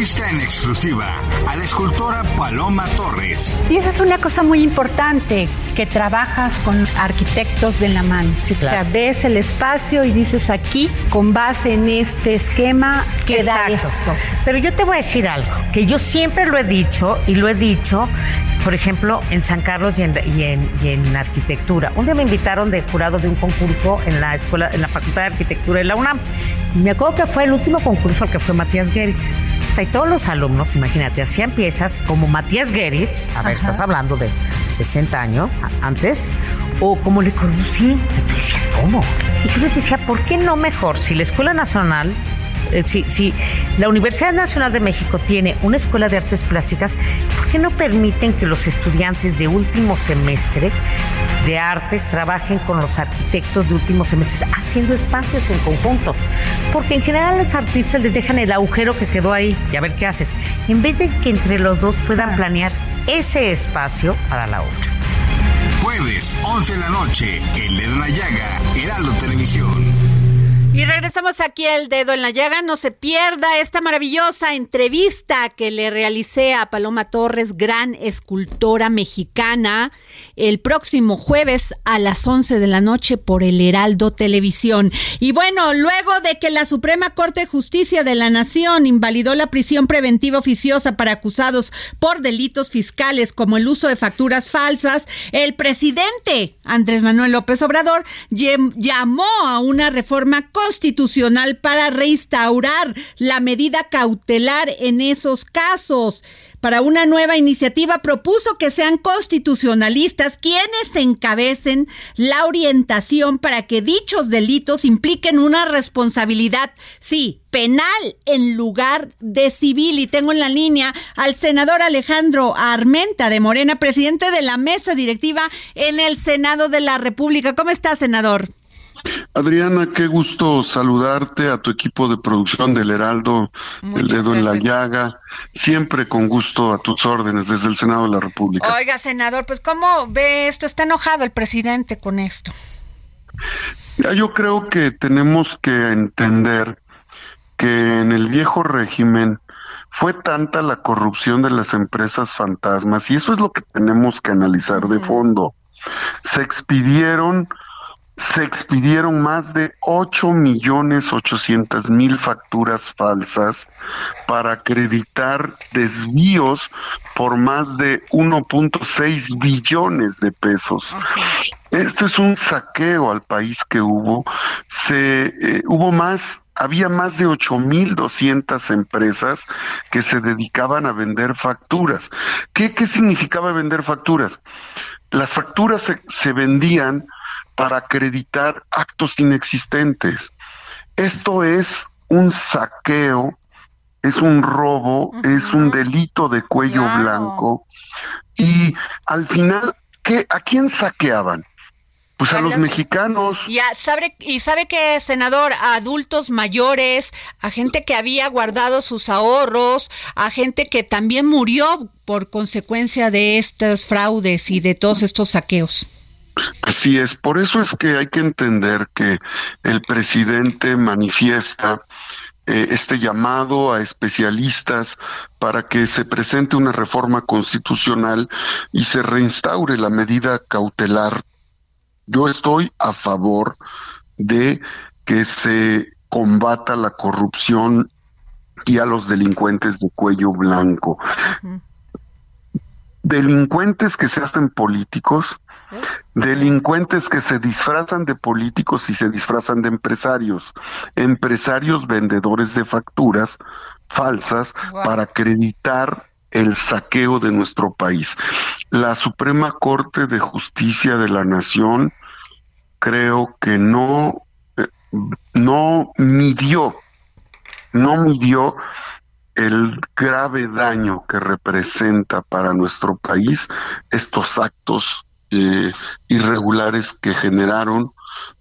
[0.00, 3.60] entrevista en exclusiva a la escultora Paloma Torres.
[3.68, 8.34] Y esa es una cosa muy importante, que trabajas con arquitectos de la mano.
[8.40, 8.78] Sí, claro.
[8.78, 13.88] O sea, ves el espacio y dices aquí, con base en este esquema, queda Exacto.
[13.88, 14.16] esto.
[14.46, 17.48] Pero yo te voy a decir algo, que yo siempre lo he dicho y lo
[17.48, 18.08] he dicho,
[18.64, 21.92] por ejemplo, en San Carlos y en, y en- y en arquitectura.
[21.96, 25.22] Un día me invitaron de jurado de un concurso en la escuela, en la Facultad
[25.22, 26.18] de Arquitectura de la UNAM.
[26.74, 28.90] Y me acuerdo que fue el último concurso al que fue Matías
[29.74, 33.64] sea, y todos los alumnos, imagínate, hacían piezas como Matías Geritz, a ver, Ajá.
[33.64, 34.28] estás hablando de
[34.68, 35.50] 60 años
[35.82, 36.20] antes,
[36.80, 37.92] o como Le Corbusier.
[37.92, 39.00] Y tú decías, ¿cómo?
[39.44, 42.12] Y yo les decía, ¿por qué no mejor si la Escuela Nacional
[42.72, 43.34] eh, si,
[43.78, 46.94] la Universidad Nacional de México tiene una escuela de artes plásticas,
[47.36, 50.70] ¿por qué no permiten que los estudiantes de último semestre
[51.46, 56.14] de artes trabajen con los arquitectos de último semestre haciendo espacios en conjunto?
[56.72, 59.94] Porque en general los artistas les dejan el agujero que quedó ahí y a ver
[59.94, 60.36] qué haces,
[60.68, 62.72] en vez de que entre los dos puedan planear
[63.06, 64.92] ese espacio para la otra.
[65.82, 69.99] Jueves, 11 de la noche, El Dedo en la Llaga, Heraldo Televisión.
[70.72, 72.62] Y regresamos aquí al dedo en la llaga.
[72.62, 79.90] No se pierda esta maravillosa entrevista que le realicé a Paloma Torres, gran escultora mexicana,
[80.36, 84.92] el próximo jueves a las 11 de la noche por el Heraldo Televisión.
[85.18, 89.48] Y bueno, luego de que la Suprema Corte de Justicia de la Nación invalidó la
[89.48, 95.54] prisión preventiva oficiosa para acusados por delitos fiscales como el uso de facturas falsas, el
[95.54, 103.84] presidente Andrés Manuel López Obrador llam- llamó a una reforma constitucional para reinstaurar la medida
[103.90, 106.22] cautelar en esos casos.
[106.60, 114.28] Para una nueva iniciativa propuso que sean constitucionalistas quienes encabecen la orientación para que dichos
[114.28, 119.98] delitos impliquen una responsabilidad, sí, penal en lugar de civil.
[119.98, 124.94] Y tengo en la línea al senador Alejandro Armenta de Morena, presidente de la mesa
[124.94, 125.42] directiva
[125.74, 127.54] en el Senado de la República.
[127.54, 128.50] ¿Cómo está, senador?
[129.34, 133.50] Adriana, qué gusto saludarte a tu equipo de producción del Heraldo,
[133.82, 135.20] El Dedo en la Llaga,
[135.54, 138.74] siempre con gusto a tus órdenes desde el Senado de la República.
[138.74, 140.66] Oiga, senador, pues ¿cómo ve esto?
[140.66, 142.52] ¿Está enojado el presidente con esto?
[143.98, 146.82] Ya, yo creo que tenemos que entender
[147.56, 149.38] que en el viejo régimen
[149.90, 154.30] fue tanta la corrupción de las empresas fantasmas y eso es lo que tenemos que
[154.30, 155.54] analizar de fondo.
[156.22, 157.48] Se expidieron
[158.20, 163.66] se expidieron más de 8 millones 800 mil facturas falsas
[164.26, 166.70] para acreditar desvíos
[167.16, 170.94] por más de 1.6 billones de pesos.
[171.70, 174.24] Esto es un saqueo al país que hubo.
[174.68, 179.46] Se eh, hubo más, había más de 8.200 empresas
[179.90, 182.10] que se dedicaban a vender facturas.
[182.52, 184.42] ¿Qué, qué significaba vender facturas?
[185.10, 187.06] Las facturas se, se vendían
[187.60, 190.32] para acreditar actos inexistentes.
[190.96, 193.38] Esto es un saqueo,
[194.02, 197.66] es un robo, es un delito de cuello blanco.
[198.34, 201.44] Y al final, ¿qué, ¿a quién saqueaban?
[202.16, 203.38] Pues a los mexicanos.
[203.46, 209.10] Y, sabe, y sabe que, senador, a adultos mayores, a gente que había guardado sus
[209.10, 215.32] ahorros, a gente que también murió por consecuencia de estos fraudes y de todos estos
[215.32, 215.86] saqueos.
[216.62, 219.18] Así es, por eso es que hay que entender que
[219.62, 221.82] el presidente manifiesta
[222.46, 224.98] eh, este llamado a especialistas
[225.38, 228.28] para que se presente una reforma constitucional
[228.72, 231.22] y se reinstaure la medida cautelar.
[232.06, 233.56] Yo estoy a favor
[234.16, 234.60] de
[235.04, 237.90] que se combata la corrupción
[238.66, 240.98] y a los delincuentes de cuello blanco.
[243.02, 245.40] Delincuentes que se hacen políticos,
[246.14, 250.52] Delincuentes que se disfrazan de políticos y se disfrazan de empresarios.
[250.96, 253.38] Empresarios vendedores de facturas
[253.88, 258.16] falsas para acreditar el saqueo de nuestro país.
[258.70, 261.92] La Suprema Corte de Justicia de la Nación
[262.78, 264.22] creo que no,
[264.56, 264.68] eh,
[265.34, 266.76] no midió,
[267.72, 268.56] no midió
[269.34, 273.48] el grave daño que representa para nuestro país
[273.90, 275.72] estos actos eh,
[276.08, 277.92] irregulares que generaron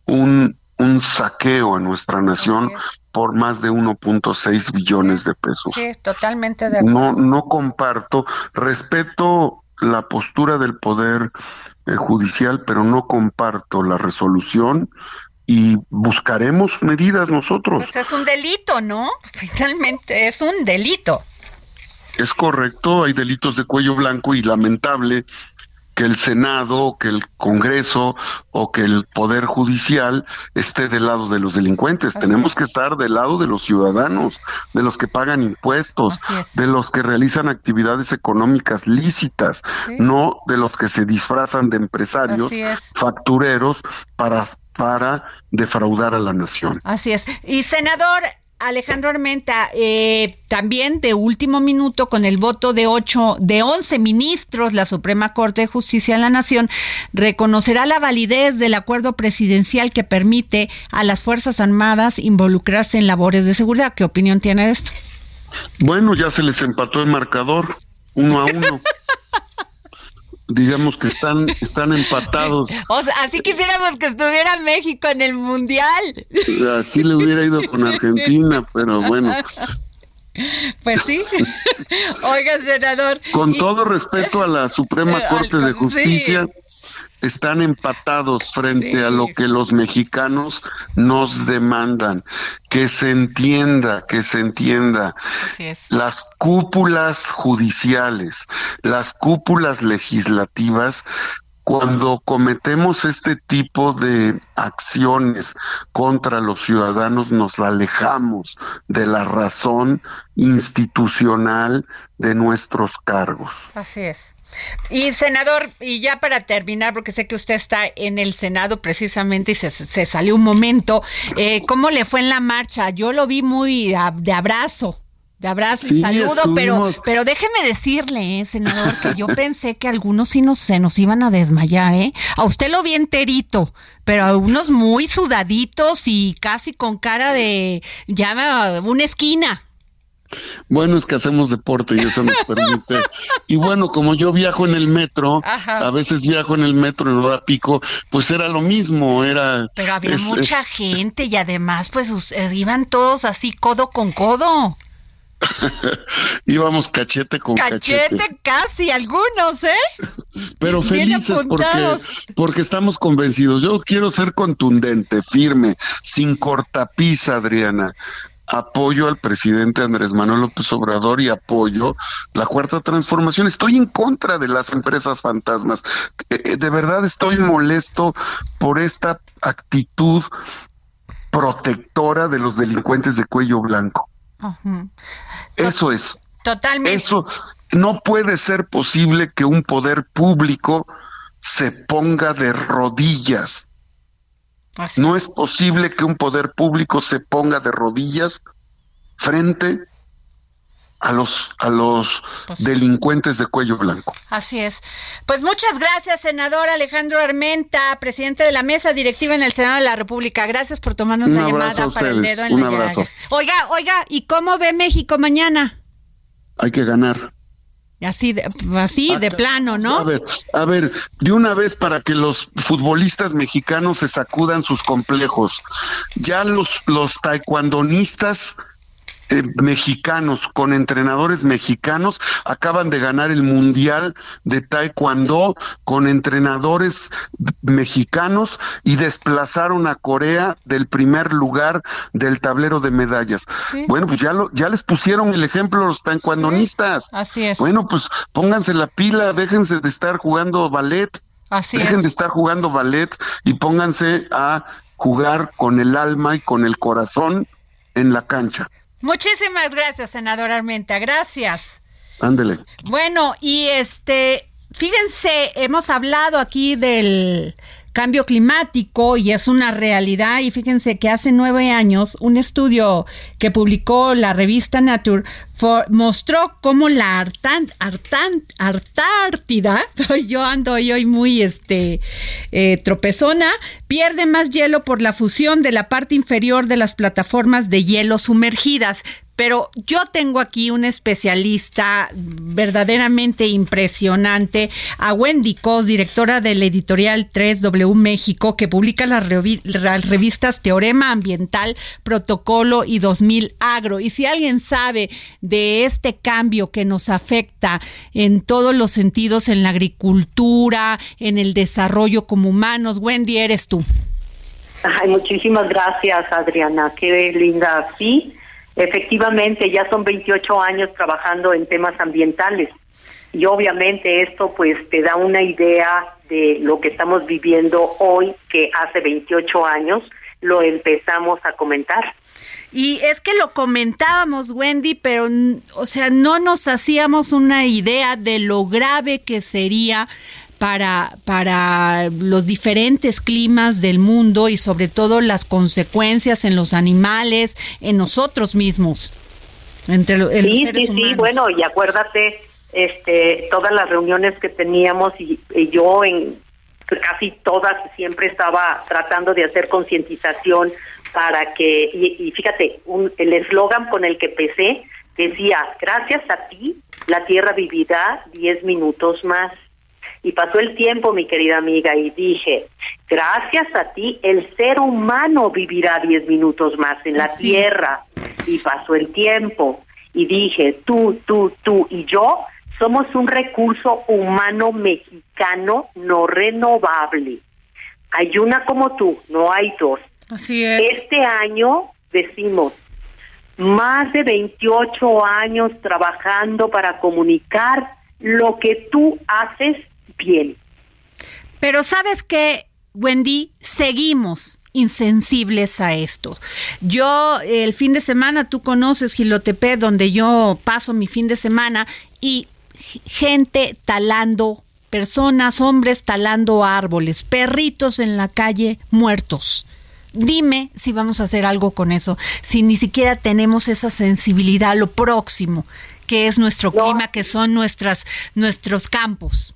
[0.06, 2.71] un, un saqueo a nuestra nación
[3.12, 5.73] por más de 1.6 billones de pesos.
[5.75, 6.99] Sí, totalmente de acuerdo.
[6.99, 11.32] No, no comparto, respeto la postura del Poder
[11.86, 14.89] eh, Judicial, pero no comparto la resolución
[15.45, 17.84] y buscaremos medidas nosotros.
[17.84, 19.10] Pues es un delito, ¿no?
[19.34, 21.23] Finalmente es un delito.
[22.17, 25.25] Es correcto, hay delitos de cuello blanco y lamentable
[25.99, 28.15] que el Senado, que el Congreso
[28.51, 32.13] o que el Poder Judicial esté del lado de los delincuentes.
[32.13, 34.39] Tenemos que estar del lado de los ciudadanos,
[34.71, 36.17] de los que pagan impuestos,
[36.53, 39.62] de los que realizan actividades económicas lícitas,
[39.97, 42.49] no de los que se disfrazan de empresarios,
[42.95, 43.81] factureros
[44.15, 44.45] para
[44.77, 46.79] para defraudar a la nación.
[46.85, 47.25] Así es.
[47.43, 48.23] Y senador,
[48.60, 54.74] Alejandro Armenta, eh, también de último minuto, con el voto de ocho, de once ministros,
[54.74, 56.69] la Suprema Corte de Justicia de la Nación
[57.13, 63.45] reconocerá la validez del acuerdo presidencial que permite a las Fuerzas Armadas involucrarse en labores
[63.45, 63.93] de seguridad.
[63.93, 64.91] ¿Qué opinión tiene de esto?
[65.80, 67.78] Bueno, ya se les empató el marcador,
[68.13, 68.82] uno a uno.
[70.49, 72.69] digamos que están, están empatados.
[72.89, 76.25] O sea, así quisiéramos que estuviera México en el Mundial.
[76.79, 79.33] Así le hubiera ido con Argentina, pero bueno.
[80.83, 81.21] Pues sí.
[82.23, 83.19] Oiga, senador.
[83.31, 86.47] Con todo respeto a la Suprema Corte de Justicia,
[87.21, 90.62] están empatados frente a lo que los mexicanos
[90.95, 92.23] nos demandan.
[92.69, 95.15] Que se entienda, que se entienda.
[95.89, 98.45] Las cúpulas judiciales,
[98.84, 101.03] las cúpulas legislativas,
[101.69, 105.53] cuando cometemos este tipo de acciones
[105.91, 110.01] contra los ciudadanos, nos alejamos de la razón
[110.36, 111.86] institucional
[112.17, 113.53] de nuestros cargos.
[113.75, 114.34] Así es.
[114.89, 119.51] Y senador, y ya para terminar, porque sé que usted está en el Senado precisamente
[119.51, 119.71] y se,
[120.05, 121.03] salió un momento,
[121.38, 122.89] eh, ¿cómo le fue en la marcha?
[122.89, 125.01] Yo lo vi muy de abrazo.
[125.39, 130.27] De abrazo y saludo, pero, pero déjeme decirle, eh, senador, que yo pensé que algunos
[130.27, 132.12] sí nos, se nos iban a desmayar, ¿eh?
[132.35, 137.81] A usted lo vi enterito, pero a unos muy sudaditos y casi con cara de,
[138.08, 139.63] llama, una esquina.
[140.70, 143.02] Bueno, es que hacemos deporte y eso nos permite.
[143.48, 147.17] Y bueno, como yo viajo en el metro, a veces viajo en el metro en
[147.17, 149.67] hora pico, pues era lo mismo, era...
[149.76, 154.78] Pero había mucha gente y además pues eh, iban todos así codo con codo.
[156.46, 158.17] Íbamos cachete con cachete.
[158.17, 160.06] Cachete casi, algunos, ¿eh?
[160.60, 161.65] Pero felices porque,
[162.36, 163.62] porque estamos convencidos.
[163.62, 167.94] Yo quiero ser contundente, firme, sin cortapisa, Adriana
[168.50, 171.95] apoyo al presidente Andrés Manuel López Obrador y apoyo
[172.33, 173.47] la cuarta transformación.
[173.47, 175.83] Estoy en contra de las empresas fantasmas.
[176.29, 178.13] Eh, eh, de verdad estoy molesto
[178.58, 180.23] por esta actitud
[181.29, 184.10] protectora de los delincuentes de cuello blanco.
[185.56, 186.19] Eso es.
[186.43, 186.93] Totalmente.
[186.93, 187.25] Eso
[187.71, 190.87] no puede ser posible que un poder público
[191.39, 193.69] se ponga de rodillas.
[194.98, 198.42] No es posible que un poder público se ponga de rodillas
[199.17, 199.80] frente
[201.02, 204.13] a los a los Pues delincuentes de cuello blanco.
[204.30, 204.82] Así es.
[205.25, 209.84] Pues muchas gracias, senador Alejandro Armenta, presidente de la mesa directiva en el Senado de
[209.86, 210.46] la República.
[210.46, 213.02] Gracias por tomarnos Un la abrazo llamada a para el dedo en un la abrazo.
[213.04, 213.12] llaga.
[213.30, 215.82] Oiga, oiga, ¿y cómo ve México mañana?
[216.58, 217.34] Hay que ganar.
[218.02, 218.47] Así de,
[218.77, 220.00] así de plano, ¿no?
[220.00, 220.21] A ver,
[220.54, 225.62] a ver, de una vez para que los futbolistas mexicanos se sacudan sus complejos.
[226.15, 228.56] Ya los, los taekwondonistas
[229.30, 237.12] eh, mexicanos con entrenadores mexicanos acaban de ganar el mundial de taekwondo con entrenadores
[237.62, 241.82] mexicanos y desplazaron a Corea del primer lugar
[242.13, 243.46] del tablero de medallas.
[243.71, 243.86] Sí.
[243.88, 247.10] Bueno, pues ya lo, ya les pusieron el ejemplo los taekwondonistas.
[247.12, 247.58] Así es.
[247.58, 251.21] Bueno, pues pónganse la pila, déjense de estar jugando ballet.
[251.50, 252.02] Así Dejen es.
[252.04, 254.63] de estar jugando ballet y pónganse a
[254.98, 257.48] jugar con el alma y con el corazón
[257.96, 258.69] en la cancha.
[259.02, 261.00] Muchísimas gracias, senador Armenta.
[261.00, 261.81] Gracias.
[262.19, 262.60] Ándele.
[262.85, 267.56] Bueno, y este, fíjense, hemos hablado aquí del
[268.00, 273.06] cambio climático y es una realidad y fíjense que hace nueve años un estudio
[273.39, 275.23] que publicó la revista Nature
[275.89, 277.19] mostró cómo la
[278.60, 279.81] Antártida,
[280.27, 282.00] yo ando hoy muy este
[282.52, 283.52] eh, tropezona,
[283.87, 288.17] pierde más hielo por la fusión de la parte inferior de las plataformas de hielo
[288.17, 289.04] sumergidas.
[289.40, 297.94] Pero yo tengo aquí un especialista verdaderamente impresionante, a Wendy Cos, directora del editorial 3W
[297.94, 304.02] México, que publica las, revi- revistas Teorema Ambiental, Protocolo y 2000 Agro.
[304.02, 305.10] Y si alguien sabe
[305.40, 307.79] de este cambio que nos afecta
[308.13, 313.85] en todos los sentidos, en la agricultura, en el desarrollo como humanos, Wendy, eres tú.
[314.83, 316.92] Ay, muchísimas gracias, Adriana.
[316.98, 317.87] Qué linda.
[317.98, 318.33] Sí,
[318.84, 322.69] efectivamente, ya son 28 años trabajando en temas ambientales.
[323.32, 328.71] Y obviamente esto pues te da una idea de lo que estamos viviendo hoy, que
[328.73, 330.04] hace 28 años
[330.42, 332.15] lo empezamos a comentar.
[332.71, 335.27] Y es que lo comentábamos, Wendy, pero,
[335.75, 340.08] o sea, no nos hacíamos una idea de lo grave que sería
[340.60, 347.57] para, para los diferentes climas del mundo y sobre todo las consecuencias en los animales,
[347.81, 349.13] en nosotros mismos.
[349.87, 352.41] Entre lo- en los Sí, seres sí, sí, bueno, y acuérdate,
[352.73, 356.37] este, todas las reuniones que teníamos y, y yo en
[357.01, 360.71] casi todas siempre estaba tratando de hacer concientización
[361.13, 364.83] para que, y, y fíjate, un, el eslogan con el que empecé
[365.17, 366.75] decía, gracias a ti,
[367.07, 369.51] la Tierra vivirá 10 minutos más.
[370.22, 372.67] Y pasó el tiempo, mi querida amiga, y dije,
[373.08, 377.52] gracias a ti, el ser humano vivirá 10 minutos más en la Sí.
[377.52, 378.04] Tierra.
[378.46, 382.40] Y pasó el tiempo, y dije, tú, tú, tú y yo
[382.80, 387.40] somos un recurso humano mexicano no renovable.
[388.12, 390.00] Hay una como tú, no hay dos.
[390.30, 390.82] Así es.
[390.92, 392.74] Este año decimos,
[393.58, 399.78] más de 28 años trabajando para comunicar lo que tú haces
[400.20, 400.58] bien.
[401.60, 406.38] Pero sabes que, Wendy, seguimos insensibles a esto.
[406.82, 411.88] Yo el fin de semana, tú conoces Gilotepec, donde yo paso mi fin de semana,
[412.22, 412.48] y
[413.06, 419.65] gente talando, personas, hombres talando árboles, perritos en la calle muertos.
[420.13, 424.76] Dime si vamos a hacer algo con eso, si ni siquiera tenemos esa sensibilidad a
[424.76, 425.65] lo próximo,
[426.08, 429.54] que es nuestro clima, que son nuestras, nuestros campos.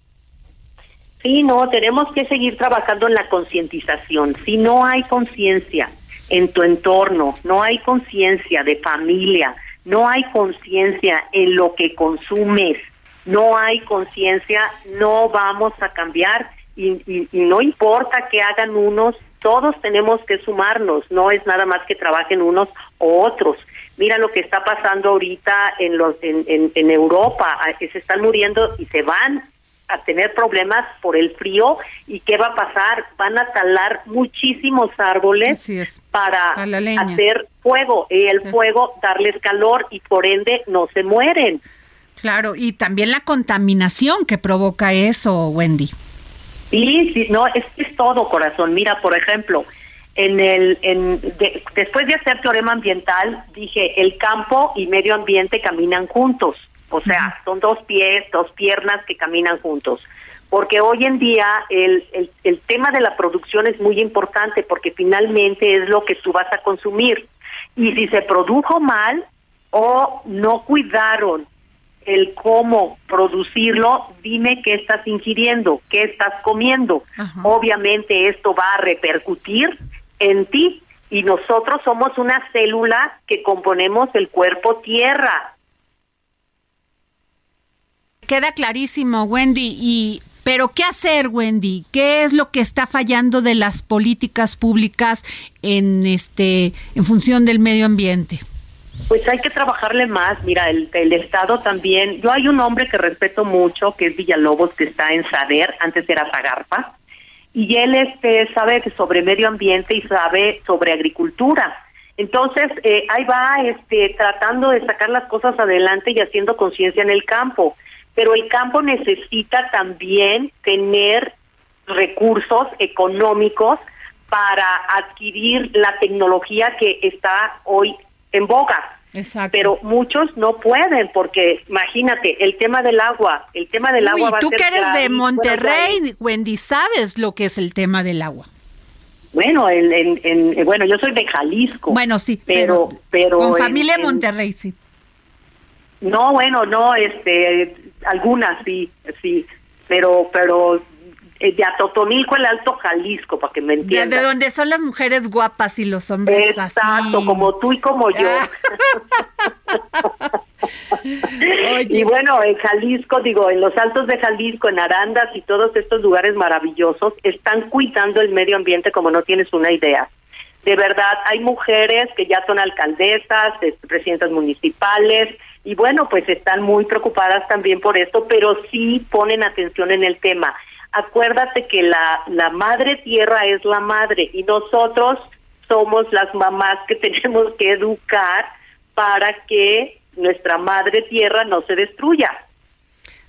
[1.24, 4.36] Sí, no, tenemos que seguir trabajando en la concientización.
[4.46, 5.90] Si no hay conciencia
[6.30, 9.56] en tu entorno, no hay conciencia de familia,
[9.86, 12.78] no hay conciencia en lo que consumes,
[13.26, 14.70] no hay conciencia,
[15.00, 20.40] no vamos a cambiar y, y- y no importa que hagan unos, todos tenemos que
[20.40, 22.68] sumarnos, no es nada más que trabajen unos
[22.98, 23.58] o otros.
[23.98, 28.22] Mira lo que está pasando ahorita en, los, en, en, en Europa, ah, se están
[28.22, 29.44] muriendo y se van
[29.88, 31.78] a tener problemas por el frío
[32.08, 33.06] y qué va a pasar.
[33.18, 35.70] Van a talar muchísimos árboles
[36.12, 36.54] para,
[37.02, 38.08] hacer fuego.
[38.10, 41.62] Y el fuego darles calor y por ende no se mueren.
[42.22, 45.90] Claro y también la contaminación que provoca eso Wendy.
[46.70, 48.74] Sí sí no es es todo corazón.
[48.74, 49.66] Mira por ejemplo
[50.16, 51.20] en el en
[51.76, 56.56] después de hacer teorema ambiental dije el campo y medio ambiente caminan juntos
[56.94, 60.02] o sea, son dos pies, dos piernas que caminan juntos.
[60.50, 64.92] Porque hoy en día el, el, el tema de la producción es muy importante porque
[64.92, 67.28] finalmente es lo que tú vas a consumir.
[67.76, 69.26] Y si se produjo mal
[69.72, 71.48] o no cuidaron
[72.06, 77.04] el cómo producirlo, dime qué estás ingiriendo, qué estás comiendo.
[77.44, 79.78] Obviamente esto va a repercutir
[80.20, 85.53] en ti y nosotros somos una célula que componemos el cuerpo tierra.
[88.24, 89.76] Queda clarísimo, Wendy.
[89.80, 91.86] Y pero ¿qué hacer, Wendy?
[91.92, 95.24] ¿Qué es lo que está fallando de las políticas públicas
[95.62, 98.40] en este en función del medio ambiente?
[99.08, 100.44] Pues hay que trabajarle más.
[100.44, 102.22] Mira, el, el Estado también.
[102.22, 106.08] Yo hay un hombre que respeto mucho, que es Villalobos, que está en Saber, antes
[106.10, 106.98] era Zagarpa,
[107.54, 111.76] y él este sabe sobre medio ambiente y sabe sobre agricultura.
[112.18, 117.10] Entonces, eh, ahí va este, tratando de sacar las cosas adelante y haciendo conciencia en
[117.10, 117.76] el campo
[118.16, 121.34] pero el campo necesita también tener
[121.88, 123.80] recursos económicos
[124.30, 127.96] para adquirir la tecnología que está hoy
[128.32, 129.00] en boga.
[129.14, 129.52] Exacto.
[129.52, 134.40] Pero muchos no pueden porque imagínate, el tema del agua, el tema del agua va
[134.40, 138.24] tú a ser que eres de Monterrey, Wendy, sabes lo que es el tema del
[138.24, 138.48] agua.
[139.34, 141.92] Bueno, en, en, bueno, yo soy de Jalisco.
[141.92, 144.74] Bueno, sí, pero pero, con familia en, Monterrey, sí.
[146.02, 148.92] No, bueno, no, este algunas sí,
[149.22, 149.46] sí,
[149.88, 150.82] pero pero
[151.44, 154.10] eh, de Atotonilco, el Alto Jalisco, para que me entiendan.
[154.22, 158.30] De, donde son las mujeres guapas y los hombres Exacto, como tú y como yo.
[161.90, 166.02] y bueno, en Jalisco, digo, en los Altos de Jalisco, en Arandas y todos estos
[166.02, 170.08] lugares maravillosos, están cuidando el medio ambiente como no tienes una idea.
[170.64, 173.50] De verdad, hay mujeres que ya son alcaldesas,
[173.86, 179.92] presidentas municipales, y bueno, pues están muy preocupadas también por esto, pero sí ponen atención
[179.92, 180.54] en el tema.
[180.92, 185.20] Acuérdate que la, la madre tierra es la madre y nosotros
[185.68, 188.46] somos las mamás que tenemos que educar
[188.94, 192.30] para que nuestra madre tierra no se destruya.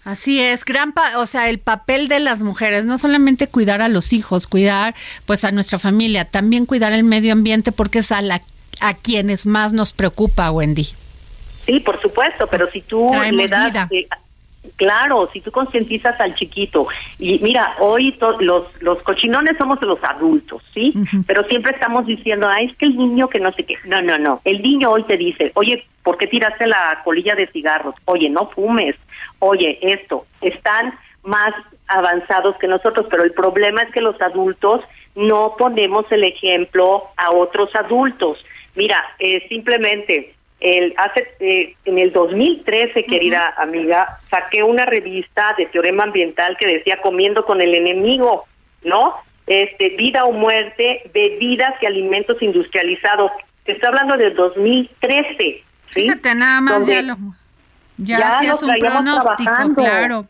[0.04, 4.12] Así es, gran o sea, el papel de las mujeres, no solamente cuidar a los
[4.12, 8.42] hijos, cuidar pues a nuestra familia, también cuidar el medio ambiente porque es a, la,
[8.80, 10.88] a quienes más nos preocupa, Wendy.
[11.66, 13.90] Sí, por supuesto, pero si tú le das...
[13.92, 14.06] Eh,
[14.76, 16.86] claro, si tú concientizas al chiquito
[17.18, 20.92] y mira, hoy los los cochinones somos los adultos, ¿sí?
[21.26, 23.76] Pero siempre estamos diciendo, ay, es que el niño que no sé qué.
[23.84, 24.40] No, no, no.
[24.44, 27.94] El niño hoy te dice, oye, ¿por qué tiraste la colilla de cigarros?
[28.06, 28.96] Oye, no fumes.
[29.38, 30.26] Oye, esto.
[30.40, 31.52] Están más
[31.86, 34.80] avanzados que nosotros, pero el problema es que los adultos
[35.14, 38.38] no ponemos el ejemplo a otros adultos.
[38.74, 40.33] Mira, eh, simplemente
[40.64, 46.66] el, hace, eh, en el 2013, querida amiga, saqué una revista de teorema ambiental que
[46.66, 48.46] decía comiendo con el enemigo,
[48.82, 49.14] ¿no?
[49.46, 53.30] Este, vida o muerte, bebidas y alimentos industrializados.
[53.64, 55.36] Te estoy hablando del 2013.
[55.38, 55.64] ¿sí?
[55.88, 57.16] Fíjate, nada más ya lo,
[57.98, 60.26] ya, hacías un pronóstico, claro.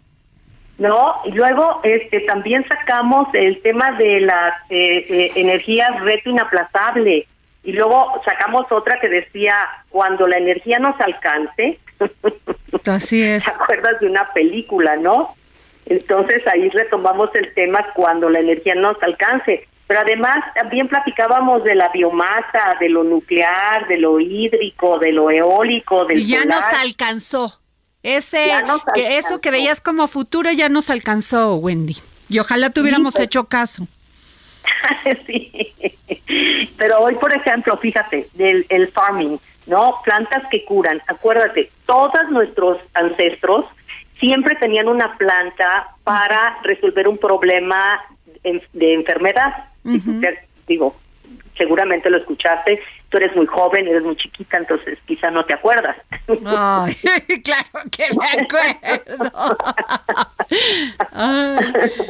[0.79, 1.15] ¿no?
[1.27, 7.29] Y luego este también sacamos el tema de las eh, eh, energías reto inaplazable,
[7.65, 9.57] y luego sacamos otra que decía,
[9.89, 11.79] cuando la energía nos alcance.
[12.85, 13.45] Así es.
[13.45, 15.35] ¿Te acuerdas de una película, no?
[15.87, 19.67] Entonces ahí retomamos el tema cuando la energía nos alcance.
[19.87, 25.31] Pero además también platicábamos de la biomasa, de lo nuclear, de lo hídrico, de lo
[25.31, 27.61] eólico, del Y ya nos alcanzó.
[28.03, 28.53] Ese,
[28.95, 31.97] que eso que veías como futuro ya nos alcanzó, Wendy.
[32.29, 33.25] Y ojalá tuviéramos pues.
[33.25, 33.87] hecho caso.
[35.27, 35.75] sí.
[36.77, 40.01] Pero hoy, por ejemplo, fíjate, del el farming, ¿no?
[40.05, 41.01] Plantas que curan.
[41.07, 43.67] Acuérdate, todos nuestros ancestros
[44.19, 48.01] siempre tenían una planta para resolver un problema
[48.73, 49.69] de enfermedad.
[50.67, 50.97] Digo,
[51.57, 55.97] seguramente lo escuchaste, tú eres muy joven, eres muy chiquita, entonces quizá no te acuerdas.
[56.27, 59.57] Claro que me acuerdo.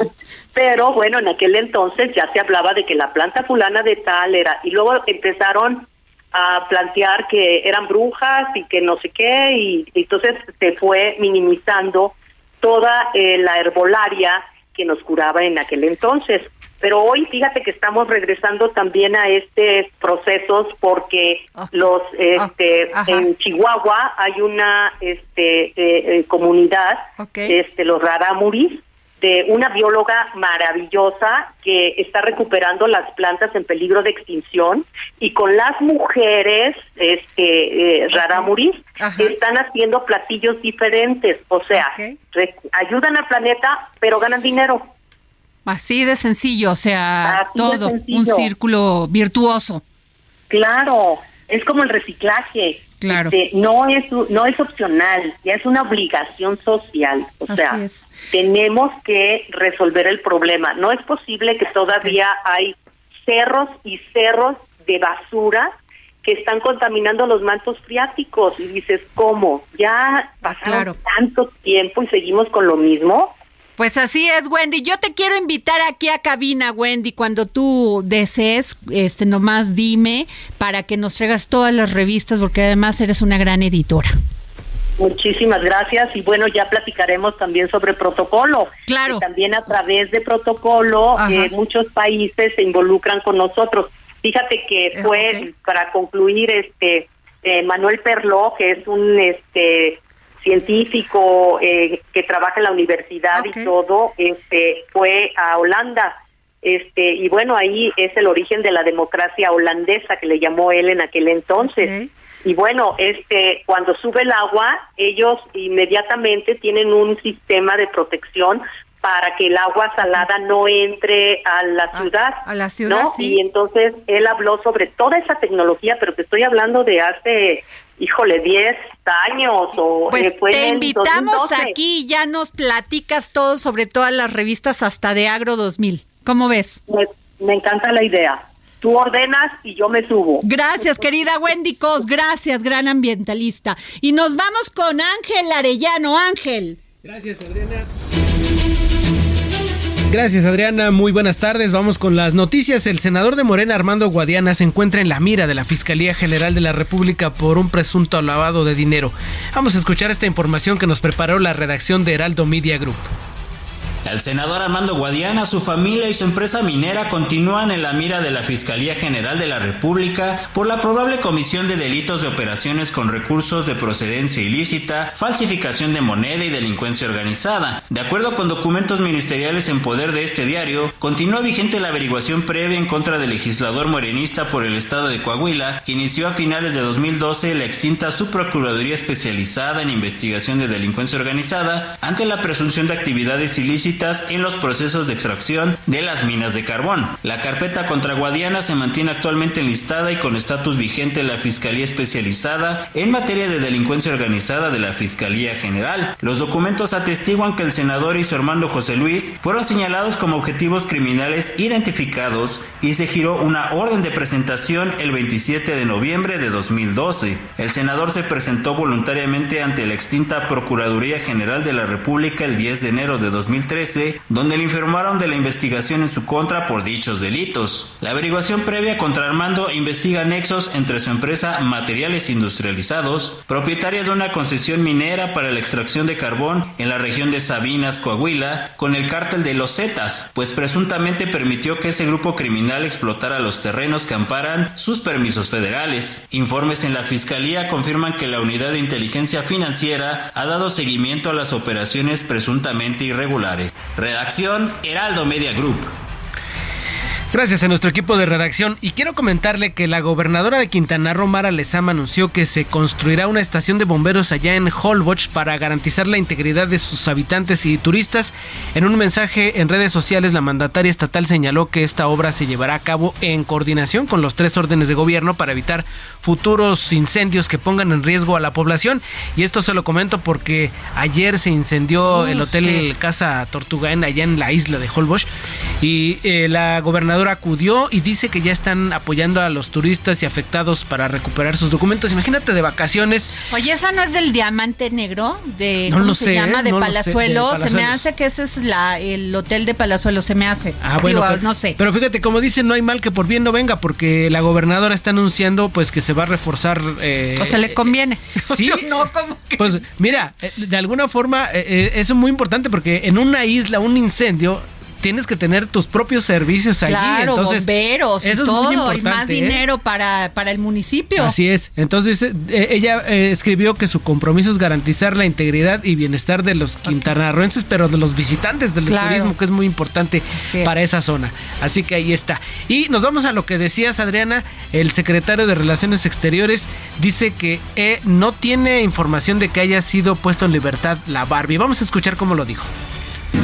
[0.53, 4.35] Pero bueno, en aquel entonces ya se hablaba de que la planta fulana de tal
[4.35, 5.87] era, y luego empezaron
[6.31, 12.13] a plantear que eran brujas y que no sé qué, y, entonces se fue minimizando
[12.61, 14.43] toda eh, la herbolaria
[14.73, 16.41] que nos curaba en aquel entonces.
[16.85, 24.13] Pero hoy fíjate que estamos regresando también a estos procesos porque los este en Chihuahua
[24.15, 26.99] hay una este eh, eh, comunidad
[27.33, 28.79] este los raramuris
[29.19, 34.85] de una bióloga maravillosa que está recuperando las plantas en peligro de extinción
[35.19, 38.75] y con las mujeres este eh, raramuris
[39.17, 41.91] están haciendo platillos diferentes, o sea,
[42.73, 44.94] ayudan al planeta pero ganan dinero.
[45.65, 49.81] Así de sencillo, o sea, todo, un círculo virtuoso.
[50.47, 52.81] Claro, es como el reciclaje.
[52.99, 53.29] Claro.
[53.31, 57.25] Este, no es no es opcional, ya es una obligación social.
[57.39, 57.77] O sea,
[58.31, 60.73] tenemos que resolver el problema.
[60.75, 62.75] No es posible que todavía hay
[63.25, 64.55] cerros y cerros
[64.87, 65.71] de basura
[66.25, 69.63] que están contaminando los mantos freáticos y dices, ¿cómo?
[69.77, 73.35] Ya pasaron tanto tiempo y seguimos con lo mismo.
[73.75, 74.81] Pues así es, Wendy.
[74.81, 80.83] Yo te quiero invitar aquí a cabina, Wendy, cuando tú desees, este, nomás dime para
[80.83, 84.09] que nos traigas todas las revistas, porque además eres una gran editora.
[84.97, 88.69] Muchísimas gracias y bueno, ya platicaremos también sobre protocolo.
[88.85, 89.19] Claro.
[89.19, 93.87] también a través de protocolo eh, muchos países se involucran con nosotros.
[94.21, 97.09] Fíjate que eh, fue para concluir este
[97.43, 99.99] eh, Manuel Perló, que es un este
[100.45, 106.15] científico eh, que trabaja en la universidad y todo, este, fue a Holanda.
[106.61, 110.89] Este, y bueno, ahí es el origen de la democracia holandesa que le llamó él
[110.89, 112.09] en aquel entonces.
[112.43, 118.61] Y bueno, este, cuando sube el agua, ellos inmediatamente tienen un sistema de protección
[119.01, 122.33] para que el agua salada no entre a la ah, ciudad.
[122.45, 123.13] A, la ciudad, ¿no?
[123.19, 127.63] Y entonces él habló sobre toda esa tecnología, pero te estoy hablando de hace,
[127.99, 128.75] híjole, 10
[129.31, 130.07] años o...
[130.09, 135.27] Pues eh, te invitamos aquí, ya nos platicas todo sobre todas las revistas hasta de
[135.27, 136.03] Agro 2000.
[136.23, 136.83] ¿Cómo ves?
[137.39, 138.41] me encanta la idea.
[138.79, 140.41] Tú ordenas y yo me subo.
[140.43, 142.05] Gracias, querida Wendy Cos.
[142.05, 143.77] Gracias, gran ambientalista.
[144.01, 146.17] Y nos vamos con Ángel Arellano.
[146.17, 146.79] Ángel.
[147.03, 147.85] Gracias, Adriana.
[150.15, 151.73] Gracias Adriana, muy buenas tardes.
[151.73, 152.87] Vamos con las noticias.
[152.87, 156.55] El senador de Morena Armando Guadiana se encuentra en la mira de la Fiscalía General
[156.55, 159.11] de la República por un presunto lavado de dinero.
[159.53, 162.95] Vamos a escuchar esta información que nos preparó la redacción de Heraldo Media Group.
[164.05, 168.29] El senador Armando Guadiana, su familia y su empresa minera continúan en la mira de
[168.29, 173.09] la Fiscalía General de la República por la probable comisión de delitos de operaciones con
[173.09, 177.83] recursos de procedencia ilícita, falsificación de moneda y delincuencia organizada.
[177.89, 182.77] De acuerdo con documentos ministeriales en poder de este diario, continúa vigente la averiguación previa
[182.77, 186.81] en contra del legislador morenista por el estado de Coahuila, que inició a finales de
[186.81, 193.57] 2012 la extinta Subprocuraduría Especializada en Investigación de Delincuencia Organizada ante la presunción de actividades
[193.57, 193.94] ilícitas
[194.29, 197.07] en los procesos de extracción de las minas de carbón.
[197.23, 201.85] La carpeta contra Guadiana se mantiene actualmente enlistada y con estatus vigente en la Fiscalía
[201.85, 206.17] Especializada en materia de delincuencia organizada de la Fiscalía General.
[206.19, 210.87] Los documentos atestiguan que el senador y su hermano José Luis fueron señalados como objetivos
[210.87, 217.37] criminales identificados y se giró una orden de presentación el 27 de noviembre de 2012.
[217.57, 222.81] El senador se presentó voluntariamente ante la extinta Procuraduría General de la República el 10
[222.81, 223.84] de enero de 2013
[224.29, 227.95] donde le informaron de la investigación en su contra por dichos delitos.
[228.01, 234.31] La averiguación previa contra Armando investiga nexos entre su empresa Materiales Industrializados, propietaria de una
[234.31, 239.07] concesión minera para la extracción de carbón en la región de Sabinas, Coahuila, con el
[239.07, 244.15] cártel de los Zetas, pues presuntamente permitió que ese grupo criminal explotara los terrenos que
[244.15, 246.25] amparan sus permisos federales.
[246.31, 251.33] Informes en la Fiscalía confirman que la Unidad de Inteligencia Financiera ha dado seguimiento a
[251.33, 253.74] las operaciones presuntamente irregulares.
[253.97, 255.77] Redacción Heraldo Media Group.
[257.35, 261.27] Gracias a nuestro equipo de redacción y quiero comentarle que la gobernadora de Quintana Roo,
[261.27, 266.07] Mara Lezama, anunció que se construirá una estación de bomberos allá en Holbox para garantizar
[266.07, 268.31] la integridad de sus habitantes y turistas.
[268.73, 272.75] En un mensaje en redes sociales, la mandataria estatal señaló que esta obra se llevará
[272.75, 275.83] a cabo en coordinación con los tres órdenes de gobierno para evitar
[276.21, 279.01] futuros incendios que pongan en riesgo a la población.
[279.35, 284.39] Y esto se lo comento porque ayer se incendió el hotel Casa Tortugaen allá en
[284.39, 285.27] la isla de Holbox.
[285.85, 290.25] Y eh, la gobernadora acudió y dice que ya están apoyando a los turistas y
[290.25, 292.11] afectados para recuperar sus documentos.
[292.11, 293.29] Imagínate de vacaciones.
[293.51, 296.63] Oye, esa no es del diamante negro de No ¿cómo lo se sé, llama?
[296.63, 297.55] De no lo sé, de Palazuelo.
[297.55, 300.73] Se me hace que ese es la, el hotel de Palazuelo, se me hace.
[300.81, 301.75] Ah, bueno, Digo, pero, no sé.
[301.77, 304.95] Pero fíjate, como dicen, no hay mal que por bien no venga, porque la gobernadora
[304.95, 306.81] está anunciando pues que se va a reforzar.
[306.99, 308.17] eh, o se le conviene.
[308.57, 308.71] Sí.
[308.89, 309.03] no,
[309.49, 309.57] que...
[309.57, 313.45] Pues mira, eh, de alguna forma eh, eh, eso es muy importante porque en una
[313.45, 314.61] isla, un incendio,
[315.05, 316.93] tienes que tener tus propios servicios allí.
[316.95, 319.33] Claro, Entonces, bomberos eso es todo, muy y más ¿eh?
[319.33, 321.23] dinero para, para el municipio.
[321.23, 321.71] Así es.
[321.75, 322.33] Entonces eh,
[322.71, 327.65] ella eh, escribió que su compromiso es garantizar la integridad y bienestar de los quintanarroenses,
[327.69, 329.09] pero de los visitantes del Claro.
[329.09, 330.23] turismo, que es muy importante
[330.63, 331.31] para esa zona.
[331.61, 332.41] Así que ahí está.
[332.67, 334.43] Y nos vamos a lo que decías, Adriana.
[334.73, 336.65] El secretario de Relaciones Exteriores
[336.99, 341.57] dice que eh, no tiene información de que haya sido puesto en libertad la Barbie.
[341.59, 342.65] Vamos a escuchar cómo lo dijo.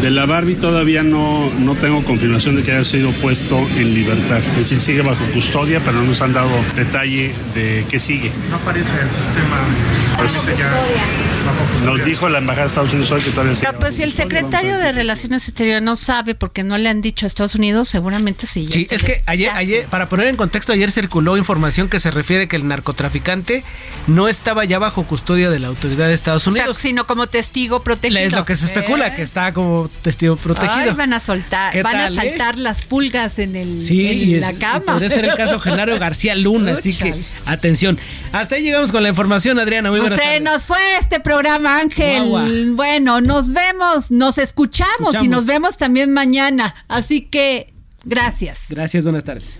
[0.02, 4.39] De la Barbie todavía no, no tengo confirmación de que haya sido puesto en libertad.
[4.39, 8.32] Es decir, sigue bajo custodia, pero no nos han dado detalle de qué sigue.
[8.49, 9.58] No aparece el sistema.
[10.18, 10.72] Pues, ya.
[11.85, 14.13] Nos dijo la Embajada de Estados Unidos hoy que todavía sigue Pero pues si el
[14.13, 18.47] secretario de Relaciones Exteriores no sabe porque no le han dicho a Estados Unidos, seguramente
[18.47, 18.65] sí.
[18.67, 21.99] ya Sí, se es que ayer, ayer, para poner en contexto, ayer circuló información que
[21.99, 23.63] se refiere que el narcotraficante
[24.07, 26.77] no estaba ya bajo custodia de la autoridad de Estados O sea, Unidos.
[26.77, 28.19] sino como testigo protegido.
[28.19, 29.13] es lo que se especula, ¿Eh?
[29.15, 30.71] que está como testigo protegido.
[30.73, 32.29] Ay, van a soltar, ¿Qué van tal, a eh?
[32.29, 34.85] saltar las pulgas en el Sí, en y es- la y cama.
[34.93, 37.99] podría ser el caso Genaro García Luna, así que atención.
[38.31, 39.89] Hasta ahí llegamos con la información, Adriana.
[39.89, 40.41] Muy Pues buenas se tardes.
[40.43, 42.27] nos fue este programa, Ángel.
[42.27, 42.47] Guagua.
[42.73, 46.75] Bueno, nos vemos, nos escuchamos, y nos vemos también mañana.
[46.88, 47.73] Así que,
[48.03, 48.67] gracias.
[48.69, 49.59] Gracias, buenas tardes.